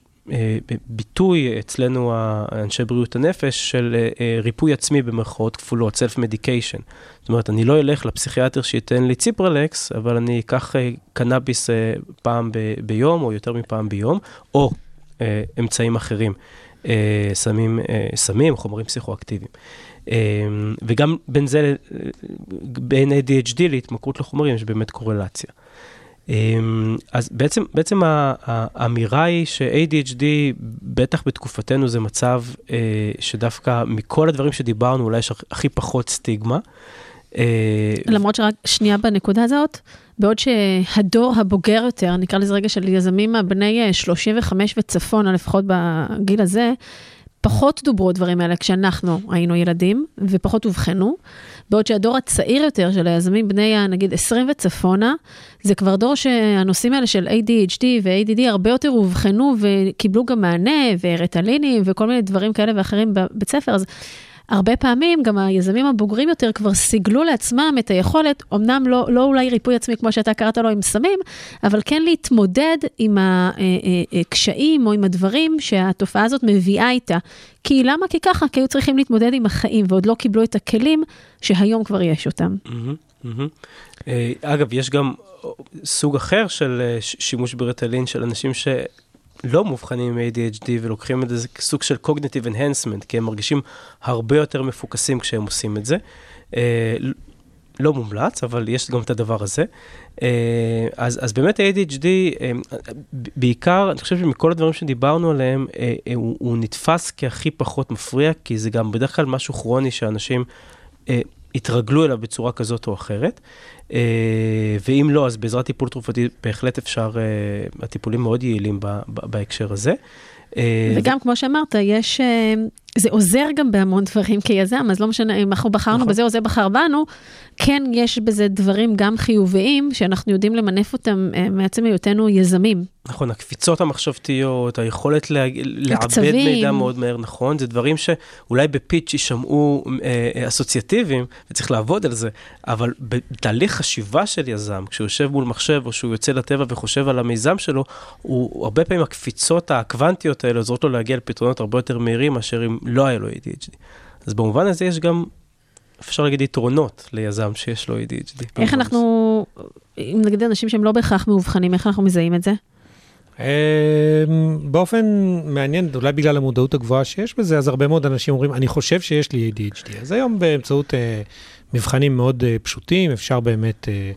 [0.87, 2.13] ביטוי אצלנו,
[2.53, 3.97] אנשי בריאות הנפש, של
[4.43, 6.81] ריפוי עצמי במרכאות כפולות, self-medication.
[7.27, 10.75] זאת אומרת, אני לא אלך לפסיכיאטר שייתן לי ציפרלקס, אבל אני אקח
[11.13, 11.71] קנאביס
[12.23, 14.19] פעם ב- ביום, או יותר מפעם ביום,
[14.55, 14.71] או
[15.59, 16.33] אמצעים אחרים,
[17.33, 17.81] סמים,
[18.15, 19.51] סמים, חומרים פסיכואקטיביים.
[20.83, 21.75] וגם בין זה,
[22.63, 25.51] בין ADHD להתמכרות לחומרים, יש באמת קורלציה.
[27.13, 30.23] אז בעצם, בעצם האמירה היא ש-ADHD,
[30.83, 36.59] בטח בתקופתנו, זה מצב אה, שדווקא מכל הדברים שדיברנו, אולי יש הכי פחות סטיגמה.
[37.37, 39.79] אה, למרות שרק שנייה בנקודה הזאת,
[40.19, 46.43] בעוד שהדור הבוגר יותר, נקרא לזה רגע של יזמים הבני 35 אה, וצפונה, לפחות בגיל
[46.43, 46.73] הזה,
[47.41, 51.17] פחות דוברו הדברים האלה כשאנחנו היינו ילדים, ופחות אובחנו.
[51.71, 55.15] בעוד שהדור הצעיר יותר של היזמים בני נגיד 20 וצפונה,
[55.63, 61.83] זה כבר דור שהנושאים האלה של ADHD ו-ADD הרבה יותר אובחנו וקיבלו גם מענה ורטלינים
[61.85, 63.75] וכל מיני דברים כאלה ואחרים בבית ספר.
[63.75, 63.85] אז
[64.49, 69.51] הרבה פעמים גם היזמים הבוגרים יותר כבר סיגלו לעצמם את היכולת, אמנם לא, לא אולי
[69.51, 71.19] ריפוי עצמי כמו שאתה קראת לו עם סמים,
[71.65, 77.19] אבל כן להתמודד עם הקשיים אה, אה, אה, או עם הדברים שהתופעה הזאת מביאה איתה.
[77.65, 78.09] כי למה?
[78.09, 81.03] כי ככה, כי היו צריכים להתמודד עם החיים ועוד לא קיבלו את הכלים
[81.41, 82.57] שהיום כבר יש אותם.
[84.43, 85.13] אגב, יש גם
[85.85, 88.69] סוג אחר של שימוש ברטלין של אנשים ש...
[89.45, 93.61] לא מאובחנים עם ADHD ולוקחים את זה כסוג של cognitive enhancement, כי הם מרגישים
[94.03, 95.97] הרבה יותר מפוקסים כשהם עושים את זה.
[96.57, 96.97] אה,
[97.81, 99.65] לא מומלץ, אבל יש גם את הדבר הזה.
[100.23, 102.05] אה, אז, אז באמת ה-ADHD,
[102.41, 102.53] אה,
[103.13, 105.67] בעיקר, אני חושב שמכל הדברים שדיברנו עליהם,
[106.15, 110.45] הוא, הוא נתפס כהכי פחות מפריע, כי זה גם בדרך כלל משהו כרוני שאנשים
[111.57, 113.41] התרגלו אליו בצורה כזאת או אחרת.
[113.93, 117.23] אה, ואם לא, אז בעזרת טיפול תרופתי בהחלט אפשר, אה,
[117.83, 119.95] הטיפולים מאוד יעילים בהקשר הזה.
[120.57, 122.21] אה, וגם, כמו שאמרת, יש
[122.97, 126.09] זה עוזר גם בהמון דברים כיזם, אז לא משנה אם אנחנו בחרנו נכון.
[126.09, 127.05] בזה או זה בחר בנו,
[127.57, 132.97] כן יש בזה דברים גם חיוביים, שאנחנו יודעים למנף אותם אה, מעצם היותנו יזמים.
[133.09, 135.45] נכון, הקפיצות המחשבתיות, היכולת לה...
[135.65, 136.33] לעבד.
[136.33, 142.13] מידע מאוד מהר, נכון, זה דברים שאולי בפיץ' יישמעו אה, אה, אסוציאטיביים, וצריך לעבוד על
[142.13, 142.29] זה,
[142.67, 147.19] אבל בתהליך חשיבה של יזם, כשהוא יושב מול מחשב, או שהוא יוצא לטבע וחושב על
[147.19, 147.85] המיזם שלו,
[148.23, 152.79] הוא הרבה פעמים הקפיצות הקוונטיות האלה עוזרות לו להגיע לפתרונות הרבה יותר מהירים מאשר אם
[152.87, 153.77] לא היה לו ADHD.
[154.27, 155.25] אז במובן הזה יש גם,
[156.01, 158.41] אפשר להגיד, יתרונות ליזם שיש לו ADHD.
[158.41, 159.47] איך במובן אנחנו,
[159.99, 162.53] אם נגיד אנשים שהם לא בהכרח מאובחנים, איך אנחנו מזהים את זה?
[163.41, 163.45] אמ,
[164.63, 165.07] באופן
[165.45, 169.33] מעניין, אולי בגלל המודעות הגבוהה שיש בזה, אז הרבה מאוד אנשים אומרים, אני חושב שיש
[169.33, 170.01] לי ADHD.
[170.01, 171.23] אז היום באמצעות אה,
[171.75, 174.13] מבחנים מאוד אה, פשוטים, אפשר באמת אה,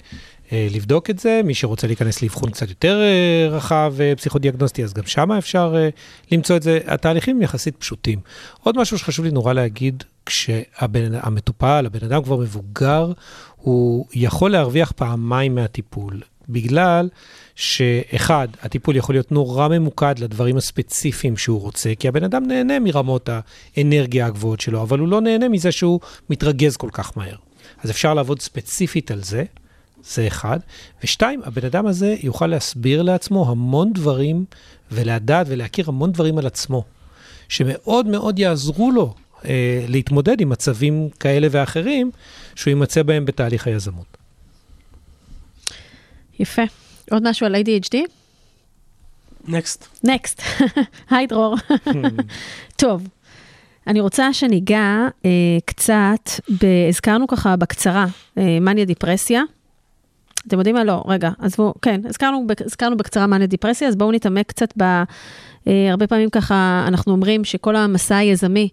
[0.51, 1.41] לבדוק את זה.
[1.43, 5.89] מי שרוצה להיכנס לאבחון קצת יותר אה, רחב אה, פסיכודיאגנוסטי, אז גם שם אפשר אה,
[6.31, 6.79] למצוא את זה.
[6.87, 8.19] התהליכים יחסית פשוטים.
[8.63, 13.11] עוד משהו שחשוב לי נורא להגיד, כשהמטופל, הבן אדם כבר מבוגר,
[13.55, 16.21] הוא יכול להרוויח פעמיים מהטיפול.
[16.49, 17.09] בגלל
[17.55, 23.29] שאחד, הטיפול יכול להיות נורא ממוקד לדברים הספציפיים שהוא רוצה, כי הבן אדם נהנה מרמות
[23.77, 27.35] האנרגיה הגבוהות שלו, אבל הוא לא נהנה מזה שהוא מתרגז כל כך מהר.
[27.83, 29.43] אז אפשר לעבוד ספציפית על זה,
[30.03, 30.59] זה אחד.
[31.03, 34.45] ושתיים, הבן אדם הזה יוכל להסביר לעצמו המון דברים
[34.91, 36.83] ולדעת ולהכיר המון דברים על עצמו,
[37.49, 39.13] שמאוד מאוד יעזרו לו
[39.45, 42.11] אה, להתמודד עם מצבים כאלה ואחרים
[42.55, 44.17] שהוא יימצא בהם בתהליך היזמות.
[46.39, 46.61] יפה.
[47.11, 47.95] עוד משהו על ADHD?
[49.47, 49.87] נקסט.
[50.03, 50.41] נקסט.
[51.09, 51.55] היי דרור.
[52.75, 53.07] טוב,
[53.87, 55.31] אני רוצה שניגע אה,
[55.65, 56.29] קצת,
[56.61, 56.65] ב...
[56.89, 58.05] הזכרנו ככה בקצרה,
[58.37, 59.41] אה, מניה דיפרסיה.
[60.49, 60.83] אתם יודעים מה?
[60.83, 64.83] לא, רגע, עזבו, כן, הזכרנו, הזכרנו בקצרה מניה דיפרסיה, אז בואו נתעמק קצת ב...
[65.67, 68.69] אה, הרבה פעמים ככה אנחנו אומרים שכל המסע היזמי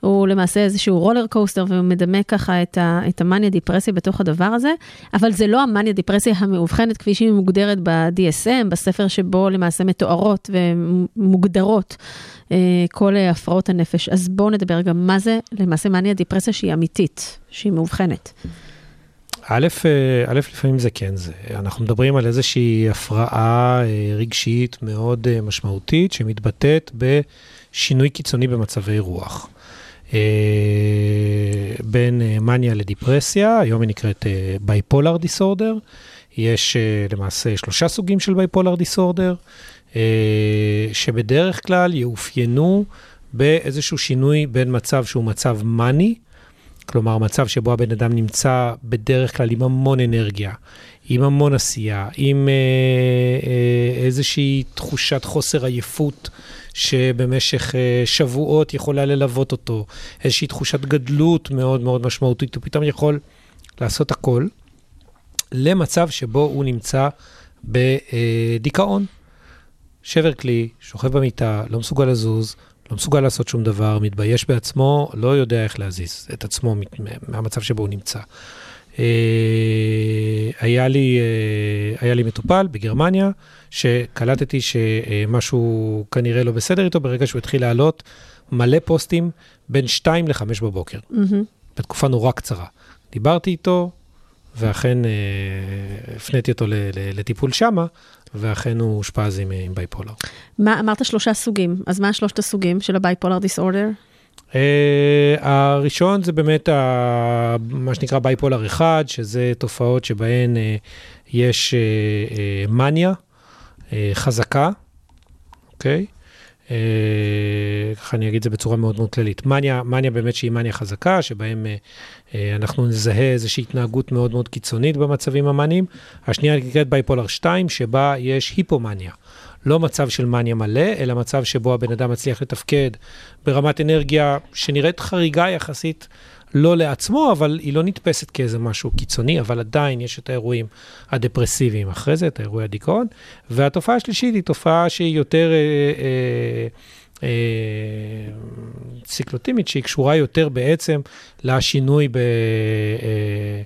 [0.00, 4.44] הוא למעשה איזשהו רולר קוסטר והוא מדמה ככה את, ה, את המאניה דיפרסיה בתוך הדבר
[4.44, 4.72] הזה,
[5.14, 11.96] אבל זה לא המאניה דיפרסיה המאובחנת כפי שהיא מוגדרת ב-DSM, בספר שבו למעשה מתוארות ומוגדרות
[12.52, 12.56] אה,
[12.92, 14.08] כל אה, הפרעות הנפש.
[14.08, 18.32] אז בואו נדבר גם מה זה למעשה מאניה דיפרסיה שהיא אמיתית, שהיא מאובחנת.
[19.48, 21.32] א', אה, א', לפעמים זה כן זה.
[21.54, 29.48] אנחנו מדברים על איזושהי הפרעה אה, רגשית מאוד אה, משמעותית, שמתבטאת בשינוי קיצוני במצבי רוח.
[31.84, 34.26] בין מניה לדיפרסיה, היום היא נקראת
[34.60, 35.74] bipolar disorder.
[36.36, 36.76] יש
[37.12, 39.34] למעשה שלושה סוגים של bipolar disorder,
[40.92, 42.84] שבדרך כלל יאופיינו
[43.32, 46.14] באיזשהו שינוי בין מצב שהוא מצב מאני,
[46.86, 50.52] כלומר, מצב שבו הבן אדם נמצא בדרך כלל עם המון אנרגיה,
[51.08, 52.52] עם המון עשייה, עם אה,
[53.48, 56.30] אה, איזושהי תחושת חוסר עייפות
[56.74, 59.86] שבמשך אה, שבועות יכולה ללוות אותו,
[60.24, 63.18] איזושהי תחושת גדלות מאוד מאוד משמעותית, הוא פתאום יכול
[63.80, 64.46] לעשות הכל,
[65.52, 67.08] למצב שבו הוא נמצא
[67.64, 69.06] בדיכאון.
[70.02, 72.56] שבר כלי, שוכב במיטה, לא מסוגל לזוז,
[72.90, 76.76] לא מסוגל לעשות שום דבר, מתבייש בעצמו, לא יודע איך להזיז את עצמו
[77.28, 78.18] מהמצב שבו הוא נמצא.
[78.98, 79.04] אה,
[80.60, 83.30] היה לי, אה, היה לי מטופל בגרמניה,
[83.70, 88.02] שקלטתי שמשהו כנראה לא בסדר איתו, ברגע שהוא התחיל לעלות
[88.52, 89.30] מלא פוסטים
[89.68, 91.44] בין 2 ל-5 בבוקר, מהמם.
[91.78, 92.66] בתקופה נורא קצרה.
[93.12, 93.90] דיברתי איתו,
[94.56, 95.10] ואכן אה,
[96.16, 96.64] הפניתי אותו
[97.14, 97.86] לטיפול שמה,
[98.38, 100.12] ואכן הוא אושפז עם, עם bipolar.
[100.58, 103.88] מה, אמרת שלושה סוגים, אז מה שלושת הסוגים של ה bipolar disorder?
[104.50, 104.54] Uh,
[105.40, 110.58] הראשון זה באמת ה, מה שנקרא bipolar אחד, שזה תופעות שבהן uh,
[111.32, 114.70] יש uh, uh, מניה uh, חזקה,
[115.72, 116.06] אוקיי?
[116.08, 116.15] Uh,
[117.96, 119.46] ככה אני אגיד זה בצורה מאוד מאוד כללית.
[119.46, 124.48] מניה, מניה באמת שהיא מניה חזקה, שבהם uh, uh, אנחנו נזהה איזושהי התנהגות מאוד מאוד
[124.48, 125.86] קיצונית במצבים המאניים.
[126.26, 129.10] השנייה נקראת בייפולר 2, שבה יש היפומניה.
[129.66, 132.90] לא מצב של מניה מלא, אלא מצב שבו הבן אדם מצליח לתפקד
[133.44, 136.08] ברמת אנרגיה שנראית חריגה יחסית,
[136.54, 140.66] לא לעצמו, אבל היא לא נתפסת כאיזה משהו קיצוני, אבל עדיין יש את האירועים
[141.10, 143.06] הדפרסיביים אחרי זה, את האירועי הדיכאון.
[143.50, 146.68] והתופעה השלישית היא תופעה שהיא יותר אה, אה,
[147.22, 148.32] אה,
[149.04, 151.00] ציקלוטימית, שהיא קשורה יותר בעצם
[151.44, 152.16] לשינוי ב...
[152.16, 153.62] אה,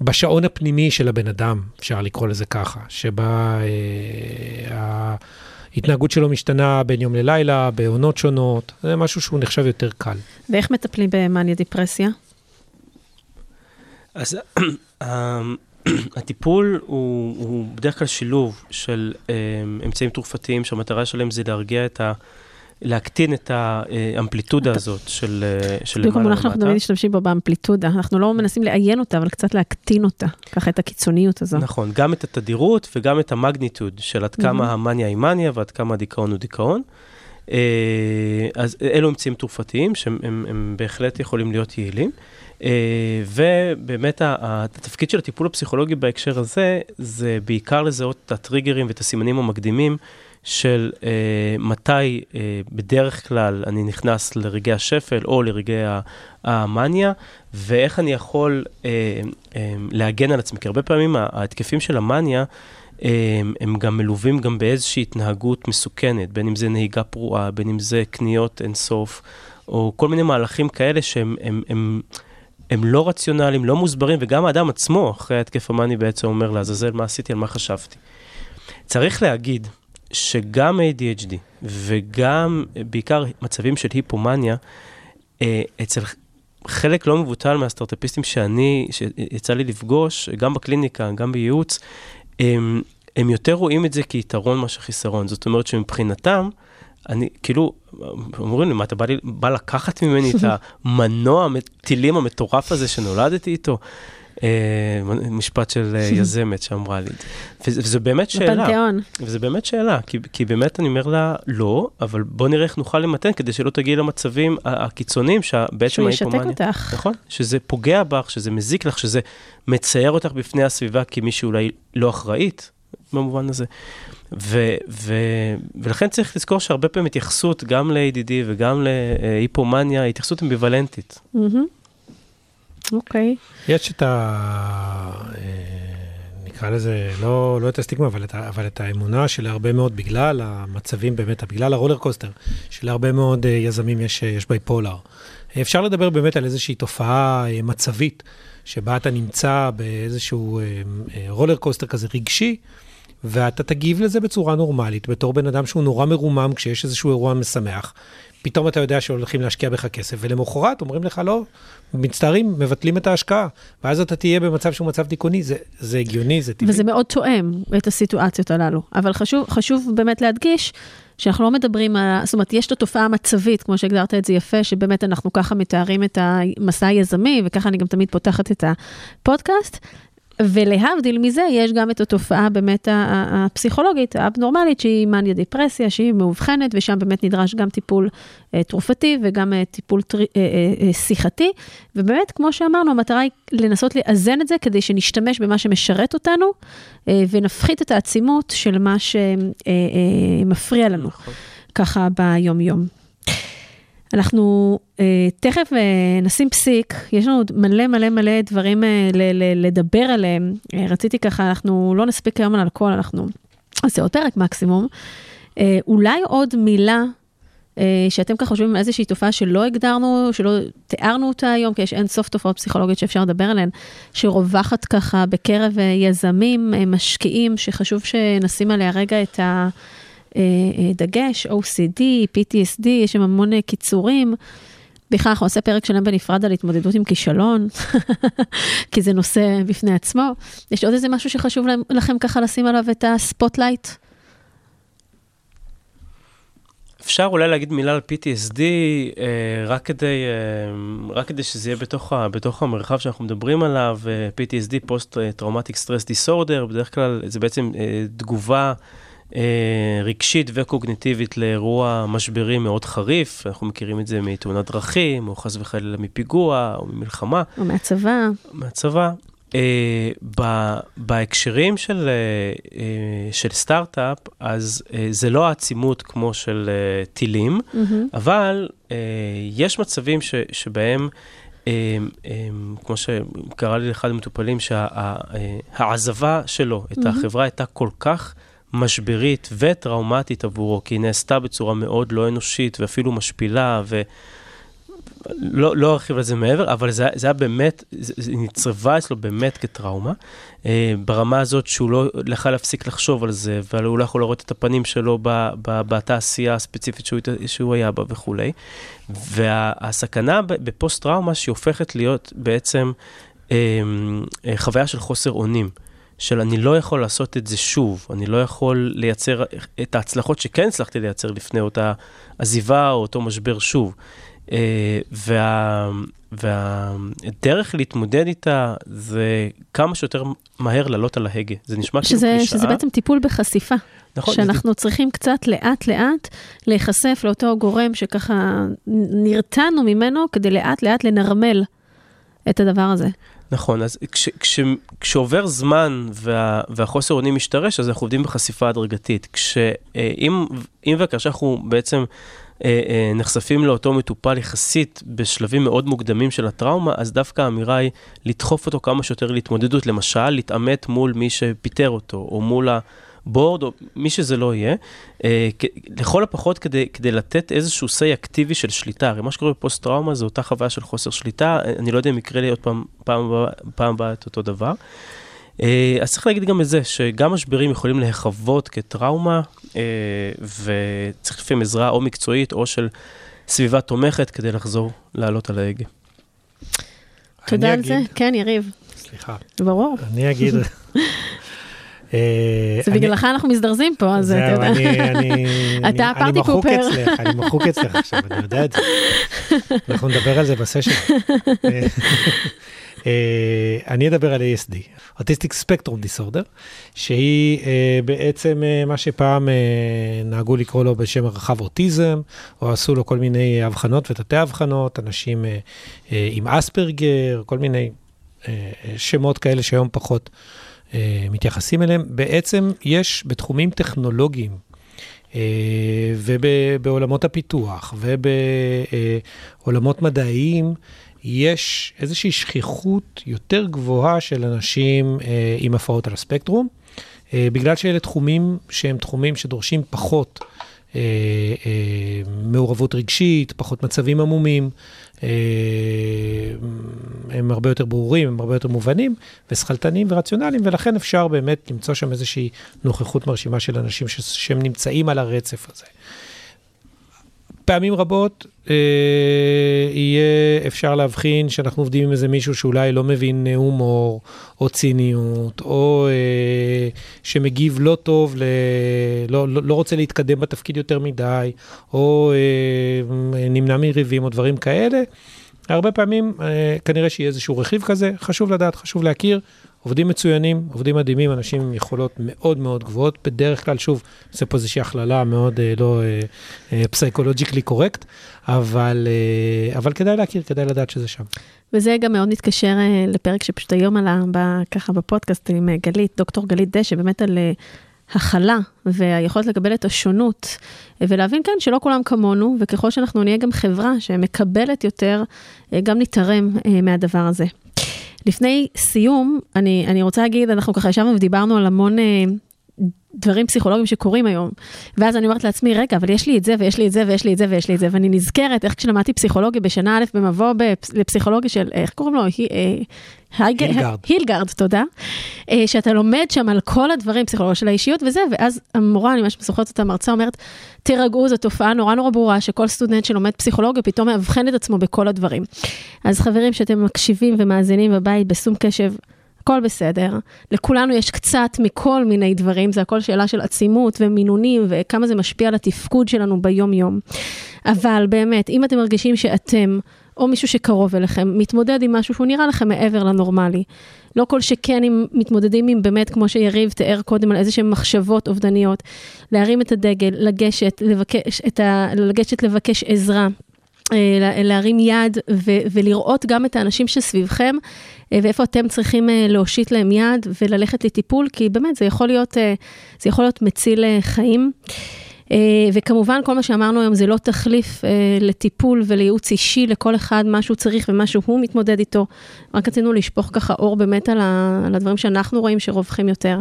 [0.00, 3.58] בשעון הפנימי של הבן אדם, אפשר לקרוא לזה ככה, שבה
[4.70, 5.14] אה,
[5.74, 10.16] ההתנהגות שלו משתנה בין יום ללילה, בעונות שונות, זה משהו שהוא נחשב יותר קל.
[10.50, 12.08] ואיך מטפלים במאניה דיפרסיה?
[14.14, 14.38] אז
[15.02, 15.56] אמ,
[16.16, 19.34] הטיפול הוא, הוא בדרך כלל שילוב של אמ,
[19.84, 22.12] אמצעים תרופתיים שהמטרה שלהם זה להרגיע את, ה,
[22.84, 27.88] להקטין את האמפליטודה הזאת של, אה, של בדיוק למעלה המונח שאנחנו תמיד משתמשים בו באמפליטודה,
[27.88, 31.58] אנחנו לא מנסים לעיין אותה, אבל קצת להקטין אותה, ככה את הקיצוניות הזו.
[31.58, 34.70] נכון, גם את התדירות וגם את המגניטוד של עד כמה מהמם.
[34.70, 36.82] המאניה היא מאניה ועד כמה הדיכאון הוא דיכאון.
[37.50, 42.10] אה, אז אלו אמצעים תרופתיים שהם הם, הם בהחלט יכולים להיות יעילים.
[42.64, 49.38] אה, ובאמת התפקיד של הטיפול הפסיכולוגי בהקשר הזה, זה בעיקר לזהות את הטריגרים ואת הסימנים
[49.38, 49.96] המקדימים
[50.44, 55.84] של אה, מתי אה, בדרך כלל אני נכנס לרגעי השפל או לרגעי
[56.44, 57.12] המאניה,
[57.54, 59.20] ואיך אני יכול אה,
[59.56, 60.58] אה, להגן על עצמי.
[60.60, 62.44] כי הרבה פעמים ההתקפים של המאניה,
[63.02, 67.78] הם, הם גם מלווים גם באיזושהי התנהגות מסוכנת, בין אם זה נהיגה פרועה, בין אם
[67.78, 69.22] זה קניות אינסוף,
[69.68, 72.00] או כל מיני מהלכים כאלה שהם הם, הם,
[72.70, 77.04] הם לא רציונליים, לא מוסברים, וגם האדם עצמו, אחרי ההתקף המאני, בעצם אומר לעזאזל, מה
[77.04, 77.96] עשיתי, על מה חשבתי.
[78.86, 79.68] צריך להגיד
[80.12, 84.56] שגם ADHD וגם בעיקר מצבים של היפומניה,
[85.42, 86.00] אה, אצל
[86.66, 91.78] חלק לא מבוטל מהסטארט-אפיסטים שאני, שיצא לי לפגוש, גם בקליניקה, גם בייעוץ,
[92.40, 92.82] הם,
[93.16, 95.28] הם יותר רואים את זה כיתרון מאשר חיסרון.
[95.28, 96.48] זאת אומרת שמבחינתם,
[97.08, 97.72] אני, כאילו,
[98.38, 100.44] אומרים לי, מה, אתה בא, לי, בא לקחת ממני את
[100.84, 101.48] המנוע
[101.80, 103.78] הטילים המטורף הזה שנולדתי איתו?
[104.42, 104.48] אה,
[105.30, 107.10] משפט של אה, יזמת שאמרה לי.
[107.66, 108.54] וזה, באמת שאלה.
[108.54, 109.00] בפנתיאון.
[109.20, 112.98] וזה באמת שאלה, כי, כי באמת אני אומר לה, לא, אבל בוא נראה איך נוכל
[112.98, 116.94] למתן כדי שלא תגיעי למצבים הקיצוניים שבעצם שהוא ישתק ההיפומניה- אותך.
[116.94, 119.20] נכון, שזה פוגע בך, שזה מזיק לך, שזה
[119.68, 122.70] מצייר אותך בפני הסביבה כמי שאולי לא אחראית,
[123.12, 123.64] במובן הזה.
[124.42, 125.14] ו- ו-
[125.82, 128.86] ולכן צריך לזכור שהרבה פעמים התייחסות גם ל-ADD וגם
[129.22, 131.18] להיפומניה, היא התייחסות אמביוולנטית.
[131.34, 131.66] מהמם.
[132.92, 133.36] אוקיי.
[133.68, 134.06] יש את ה...
[135.38, 135.42] אה,
[136.44, 141.16] נקרא לזה, לא, לא את הסטיגמה, אבל את, אבל את האמונה שלהרבה מאוד, בגלל המצבים
[141.16, 142.30] באמת, בגלל הרולר קוסטר,
[142.70, 144.96] שלהרבה מאוד אה, יזמים יש, אה, יש בייפולר.
[145.60, 148.22] אפשר לדבר באמת על איזושהי תופעה מצבית,
[148.64, 150.60] שבה אתה נמצא באיזשהו
[151.28, 152.56] רולר קוסטר כזה רגשי,
[153.24, 157.94] ואתה תגיב לזה בצורה נורמלית, בתור בן אדם שהוא נורא מרומם כשיש איזשהו אירוע משמח.
[158.42, 161.42] פתאום אתה יודע שהולכים להשקיע בך כסף, ולמחרת אומרים לך, לא,
[161.94, 163.48] מצטערים, מבטלים את ההשקעה,
[163.84, 166.70] ואז אתה תהיה במצב שהוא מצב דיכאוני, זה, זה הגיוני, זה טבעי.
[166.70, 168.82] וזה מאוד תואם את הסיטואציות הללו.
[168.94, 170.72] אבל חשוב, חשוב באמת להדגיש
[171.18, 174.64] שאנחנו לא מדברים על, זאת אומרת, יש את התופעה המצבית, כמו שהגדרת את זה יפה,
[174.64, 179.78] שבאמת אנחנו ככה מתארים את המסע היזמי, וככה אני גם תמיד פותחת את הפודקאסט.
[180.40, 186.98] ולהבדיל מזה, יש גם את התופעה באמת הפסיכולוגית, האבנורמלית, שהיא מניה דיפרסיה, שהיא מאובחנת, ושם
[186.98, 188.08] באמת נדרש גם טיפול
[188.54, 191.50] אה, תרופתי וגם אה, טיפול טרי, אה, אה, אה, שיחתי.
[191.96, 196.46] ובאמת, כמו שאמרנו, המטרה היא לנסות לאזן את זה כדי שנשתמש במה שמשרת אותנו,
[197.08, 201.34] אה, ונפחית את העצימות של מה שמפריע לנו, נכון.
[201.74, 202.86] ככה ביום-יום.
[204.14, 209.42] אנחנו אה, תכף אה, נשים פסיק, יש לנו עוד מלא מלא מלא דברים אה, ל-
[209.42, 210.54] ל- לדבר עליהם.
[210.74, 213.26] אה, רציתי ככה, אנחנו לא נספיק היום על הכל, אנחנו
[213.84, 214.86] נעשה עוד פרק מקסימום.
[215.58, 217.02] אה, אולי עוד מילה
[217.78, 221.92] אה, שאתם ככה חושבים על איזושהי תופעה שלא הגדרנו, שלא תיארנו אותה היום, כי יש
[221.92, 223.70] אין סוף תופעות פסיכולוגיות שאפשר לדבר עליהן,
[224.12, 229.40] שרווחת ככה בקרב אה, יזמים, אה, משקיעים, שחשוב שנשים עליה רגע את
[230.90, 232.00] הדגש, OCD,
[232.38, 234.34] PTSD, יש שם המון אה, קיצורים.
[235.10, 237.68] בכלל, אנחנו נעשה פרק שלם בנפרד על התמודדות עם כישלון,
[238.92, 240.32] כי זה נושא בפני עצמו.
[240.70, 243.88] יש עוד איזה משהו שחשוב לכם ככה לשים עליו את ה spotlight?
[247.00, 252.12] אפשר אולי להגיד מילה על PTSD, אה, רק, כדי, אה, רק כדי שזה יהיה בתוך,
[252.32, 258.04] בתוך המרחב שאנחנו מדברים עליו, אה, PTSD, post-traumatic stress disorder, בדרך כלל זה בעצם אה,
[258.16, 258.72] תגובה אה,
[260.04, 265.96] רגשית וקוגניטיבית לאירוע משברי מאוד חריף, אנחנו מכירים את זה מתאונת דרכים, או חס וחלילה
[265.96, 267.42] מפיגוע, או ממלחמה.
[267.58, 268.28] או מהצבא?
[268.52, 269.10] מהצבא.
[269.50, 269.54] Uh,
[270.40, 272.74] ב, בהקשרים של, uh, uh,
[273.32, 278.08] של סטארט-אפ, אז uh, זה לא העצימות כמו של uh, טילים, מהמם.
[278.14, 278.92] אבל uh,
[279.50, 281.08] יש מצבים ש, שבהם,
[281.64, 281.68] um,
[282.84, 287.18] כמו שקרה לי לאחד המטופלים, שהעזבה שלו את מהמם.
[287.18, 288.34] החברה הייתה כל כך
[288.72, 294.02] משברית וטראומטית עבורו, כי היא נעשתה בצורה מאוד לא אנושית ואפילו משפילה, ו...
[295.52, 300.12] לא, ארחיב על זה מעבר, אבל זה, זה היה באמת, זה, נצרבה אצלו באמת כטראומה,
[300.66, 304.50] אה, ברמה הזאת שהוא לא יכול להפסיק לחשוב על זה, והוא לא יכול לראות את
[304.50, 305.28] הפנים שלו ב,
[305.62, 308.52] ב, בתעשייה הספציפית שהוא, שהוא היה בה וכולי.
[309.10, 312.92] והסכנה בפוסט-טראומה שהיא הופכת להיות בעצם
[313.50, 313.56] אה,
[314.46, 315.70] אה, חוויה של חוסר אונים.
[316.22, 319.44] של אני לא יכול לעשות את זה שוב, אני לא יכול לייצר
[319.82, 321.92] את ההצלחות שכן הצלחתי לייצר לפני אותה
[322.38, 323.94] עזיבה או אותו משבר שוב.
[324.52, 325.90] אה, וה,
[326.32, 330.24] והדרך להתמודד איתה זה כמה שיותר
[330.58, 331.54] מהר לעלות על ההגה.
[331.64, 332.58] זה נשמע שזה, כאילו קלישאה.
[332.58, 333.74] שזה בעצם טיפול בחשיפה.
[334.16, 334.74] נכון, שאנחנו זה...
[334.74, 336.28] צריכים קצת לאט-לאט
[336.66, 341.62] להיחשף לאותו גורם שככה נרתענו ממנו כדי לאט-לאט לנרמל
[342.50, 343.08] את הדבר הזה.
[343.52, 344.60] נכון, אז כש, כש,
[345.00, 349.28] כשעובר זמן וה, והחוסר אונים משתרש, אז אנחנו עובדים בחשיפה הדרגתית.
[349.32, 350.46] כשאם
[350.86, 352.04] אם וכאשר אנחנו בעצם
[352.64, 357.90] אה, אה, נחשפים לאותו מטופל יחסית בשלבים מאוד מוקדמים של הטראומה, אז דווקא האמירה היא
[358.24, 362.68] לדחוף אותו כמה שיותר להתמודדות, למשל, להתעמת מול מי שפיטר אותו, או מול
[363.26, 364.74] הבורד, או מי שזה לא יהיה,
[365.24, 365.48] אה,
[365.96, 369.08] לכל הפחות כדי, כדי לתת איזשהו say אקטיבי של שליטה.
[369.08, 372.40] הרי מה שקורה בפוסט-טראומה זה אותה חוויה של חוסר שליטה, אני לא יודע אם יקרה
[372.40, 373.30] לי עוד פעם, פעם,
[373.74, 374.72] פעם הבאה את אותו דבר.
[375.62, 379.40] אה, אז צריך להגיד גם את זה, שגם משברים יכולים להיחוות כטראומה,
[379.76, 379.82] אה,
[380.40, 382.88] וצריך לפעמים עזרה או מקצועית או של
[383.48, 385.84] סביבה תומכת כדי לחזור לעלות על ההגה.
[387.46, 387.98] תודה על זה.
[388.14, 388.70] כן, יריב.
[388.96, 389.36] סליחה.
[389.60, 389.96] ברור.
[390.12, 390.54] אני אגיד...
[392.14, 394.72] אה, זה בגללך אנחנו מזדרזים פה, אז אתה יודע.
[395.88, 396.88] אתה הפארטי פופר.
[397.18, 398.78] אני מחוק אצלך עכשיו, אני יודע את זה.
[399.88, 400.90] אנחנו נדבר על זה בסשן.
[403.06, 404.74] אה, אני אדבר על ASD,
[405.18, 406.42] אוטיסטיק ספקטרום דיסורדר,
[406.94, 407.58] שהיא
[408.04, 409.48] בעצם מה שפעם
[410.24, 412.20] נהגו לקרוא לו בשם הרחב אוטיזם,
[412.62, 415.44] או עשו לו כל מיני הבחנות ותתי הבחנות, אנשים
[416.10, 417.90] עם אספרגר, כל מיני
[418.96, 420.30] שמות כאלה שהיום פחות
[421.30, 422.02] מתייחסים אליהם.
[422.06, 424.72] בעצם יש בתחומים טכנולוגיים,
[425.22, 425.34] Uh,
[426.16, 430.74] ובעולמות הפיתוח ובעולמות מדעיים,
[431.24, 436.68] יש איזושהי שכיחות יותר גבוהה של אנשים אה, עם הפרעות על הספקטרום,
[437.34, 440.40] אה, בגלל שאלה תחומים שהם תחומים שדורשים פחות
[440.96, 441.00] אה,
[441.66, 444.70] אה, מעורבות רגשית, פחות מצבים עמומים,
[445.22, 445.28] אה,
[447.30, 449.14] הם הרבה יותר ברורים, הם הרבה יותר מובנים,
[449.50, 452.48] ושכלתניים ורציונליים, ולכן אפשר באמת למצוא שם איזושהי
[452.84, 455.84] נוכחות מרשימה של אנשים ש- שהם נמצאים על הרצף הזה.
[457.64, 458.74] פעמים רבות אה,
[459.92, 464.20] יהיה אפשר להבחין שאנחנו עובדים עם איזה מישהו שאולי לא מבין הומור
[464.60, 466.88] או ציניות, או אה,
[467.22, 468.42] שמגיב לא טוב, ל...
[469.28, 471.52] לא, לא, לא רוצה להתקדם בתפקיד יותר מדי,
[471.92, 475.02] או אה, נמנע מריבים או דברים כאלה.
[475.68, 479.40] הרבה פעמים אה, כנראה שיהיה איזשהו רכיב כזה, חשוב לדעת, חשוב להכיר.
[479.82, 483.18] עובדים מצוינים, עובדים מדהימים, אנשים עם יכולות מאוד מאוד גבוהות.
[483.24, 484.02] בדרך כלל, שוב,
[484.32, 486.00] זה פה איזושהי הכללה מאוד אה, לא
[486.90, 488.04] פסיכולוג'יקלי אה, קורקט,
[488.48, 491.24] אה, אבל, אה, אבל כדאי להכיר, כדאי לדעת שזה שם.
[491.72, 494.20] וזה גם מאוד מתקשר אה, לפרק שפשוט היום עלה
[494.70, 497.38] ככה בפודקאסט עם אה, גלית, דוקטור גלית דשא, באמת על...
[497.38, 497.52] אה,
[498.14, 500.56] הכלה והיכולת לקבל את השונות
[501.00, 505.22] ולהבין כן שלא כולם כמונו וככל שאנחנו נהיה גם חברה שמקבלת יותר,
[505.72, 506.50] אה, גם נתערם
[506.82, 507.44] מהדבר הזה.
[508.26, 512.24] לפני סיום, אני, אני רוצה להגיד, אנחנו ככה ישבנו ודיברנו על המון אה,
[513.14, 514.50] דברים פסיכולוגיים שקורים היום.
[514.98, 517.24] ואז אני אומרת לעצמי, רגע, אבל יש לי את זה, ויש לי את זה, ויש
[517.24, 520.52] לי את זה, ויש לי את זה, ואני נזכרת איך כשלמדתי פסיכולוגיה בשנה א' במבוא
[520.94, 522.22] לפסיכולוגיה של, איך קוראים לו?
[522.22, 522.28] אה,
[523.38, 523.96] הילגרד.
[524.08, 524.82] הילגרד, תודה.
[525.50, 529.36] אה, שאתה לומד שם על כל הדברים, פסיכולוגיה של האישיות וזה, ואז המורה, אני ממש
[529.40, 530.36] זוכרת אותה, מרצה אומרת,
[530.82, 535.08] תירגעו, זו תופעה נורא נורא ברורה, שכל סטודנט שלומד פסיכולוגיה פתאום מאבחן את עצמו בכל
[535.08, 535.42] הדברים.
[536.04, 538.92] אז חברים, שאתם מקשיבים ומאזינים בבית בשום קשב,
[539.42, 540.18] הכל בסדר.
[540.50, 545.48] לכולנו יש קצת מכל מיני דברים, זה הכל שאלה של עצימות ומינונים וכמה זה משפיע
[545.48, 547.00] על התפקוד שלנו ביום-יום.
[547.66, 549.78] אבל באמת, אם אתם מרגישים שאתם...
[550.16, 553.64] או מישהו שקרוב אליכם, מתמודד עם משהו שהוא נראה לכם מעבר לנורמלי.
[554.16, 558.28] לא כל שכן אם מתמודדים עם באמת, כמו שיריב תיאר קודם, על איזה שהן מחשבות
[558.28, 558.82] אובדניות,
[559.32, 561.94] להרים את הדגל, לגשת, לבקש, ה...
[561.94, 563.28] לגשת לבקש עזרה.
[563.92, 567.56] אה, להרים יד ו- ולראות גם את האנשים שסביבכם
[568.22, 572.36] ואיפה אתם צריכים אה, להושיט להם יד וללכת לטיפול, כי באמת זה יכול להיות,
[573.00, 574.52] זה יכול להיות מציל חיים.
[575.72, 577.82] וכמובן, כל מה שאמרנו היום זה לא תחליף
[578.20, 582.06] לטיפול ולייעוץ אישי לכל אחד, מה שהוא צריך ומה שהוא מתמודד איתו.
[582.54, 584.18] רק רצינו לשפוך ככה אור באמת על,
[584.74, 586.40] הדברים שאנחנו רואים שרווחים יותר.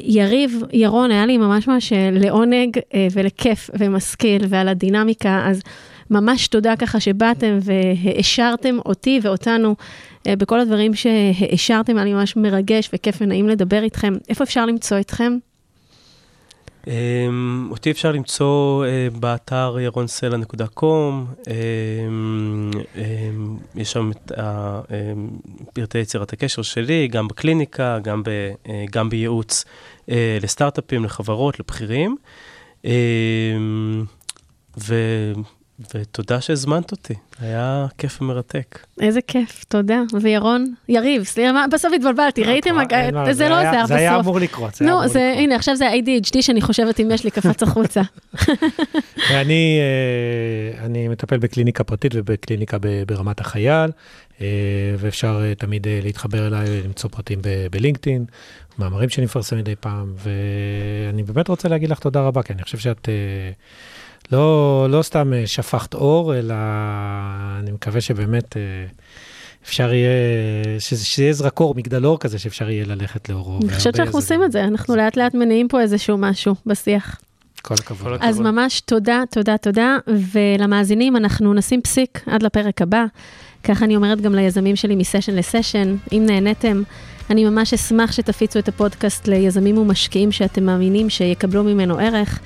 [0.00, 2.78] יריב, ירון, היה לי ממש ממש לעונג
[3.12, 5.62] ולכיף ומשכיל ועל הדינמיקה, אז
[6.12, 9.76] ממש תודה ככה שבאתם והעשרתם אותי ואותנו
[10.26, 14.14] אה, בכל הדברים שהעשרתם, היה לי ממש מרגש וכיף ונעים לדבר איתכם.
[14.28, 15.36] איפה אפשר למצוא אתכם?
[16.86, 24.32] אמ, אותי אפשר למצוא אה, באתר ירונסלע.קום, אמ, אמ, יש שם את
[25.72, 28.28] פרטי יצירת הקשר שלי, גם בקליניקה, גם, ב,
[28.68, 29.64] אה, גם בייעוץ
[30.42, 32.16] לסטארט-אפים, לחברות, לבכירים.
[34.78, 34.94] ו,
[35.94, 38.78] ותודה שהזמנת אותי, היה כיף ומרתק.
[39.00, 40.02] איזה כיף, תודה.
[40.20, 42.78] וירון, יריב, סליחה, בסוף התבלבלתי, ראיתם?
[42.78, 44.26] אה, מה, זה לא עוזר זה היה בסוף.
[44.26, 44.74] אמור לקרות.
[44.74, 45.02] זה היה נו.
[45.38, 48.02] הנה, עכשיו זה ה-ADHD שאני חושבת אם יש לי קפץ החוצה.
[49.30, 53.90] ואני אה, אני מטפל בקליניקה פרטית ובקליניקה ברמת החייל,
[54.98, 57.38] ואפשר אה, תמיד אה, להתחבר אליי, למצוא פרטים
[57.70, 58.24] בלינקדאין,
[58.78, 62.78] מאמרים שאני מפרסם מדי פעם, ואני באמת רוצה להגיד לך תודה רבה, כי אני חושב
[62.78, 63.50] שאת אה,
[64.32, 66.54] לא, לא סתם אה, שפכת אור, אלא
[67.60, 68.62] אני מקווה שבאמת אה,
[69.64, 70.10] אפשר יהיה,
[70.78, 73.58] שזה- שיהיה זרקור, מגדלור כזה, שאפשר יהיה ללכת לאורו.
[73.62, 74.18] אני חושבת שאנחנו.
[74.18, 77.20] עושים את זה, אנחנו לאט לאט מניעים פה איזשהו משהו בשיח.
[77.62, 78.18] כל הכבוד.
[78.20, 79.96] אז ממש תודה, תודה, תודה,
[80.32, 83.04] ולמאזינים אנחנו נשים פסיק עד לפרק הבא.
[83.64, 86.82] ככה אני אומרת גם ליזמים שלי מסשן לסשן, אם נהניתם,
[87.30, 92.40] אני ממש אשמח שתפיצו את הפודקאסט ליזמים ומשקיעים שאתם מאמינים שיקבלו ממנו ערך.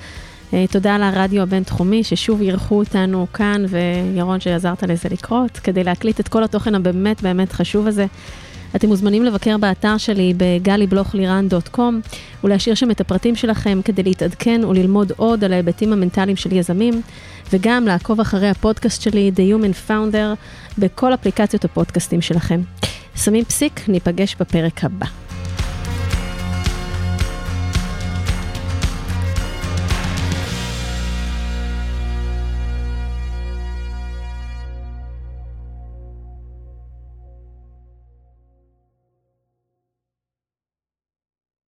[0.53, 6.27] אה, תודה לרדיו הבינתחומי, ששוב אירחו אותנו כאן, וירון שעזרת לזה לקרות, כדי להקליט את
[6.27, 8.05] כל התוכן הבאמת באמת חשוב הזה.
[8.75, 12.01] אתם מוזמנים לבקר באתר שלי בגלי-בלוך-לירן.קום
[12.43, 17.01] ולהשאיר שם את הפרטים שלכם כדי להתעדכן וללמוד עוד על ההיבטים המנטליים של יזמים,
[17.53, 20.35] וגם לעקוב אחרי הפודקאסט שלי, The Human Founder,
[20.77, 22.61] בכל אפליקציות הפודקאסטים שלכם.
[23.15, 25.26] שמים פסיק, ניפגש בפרק הבא.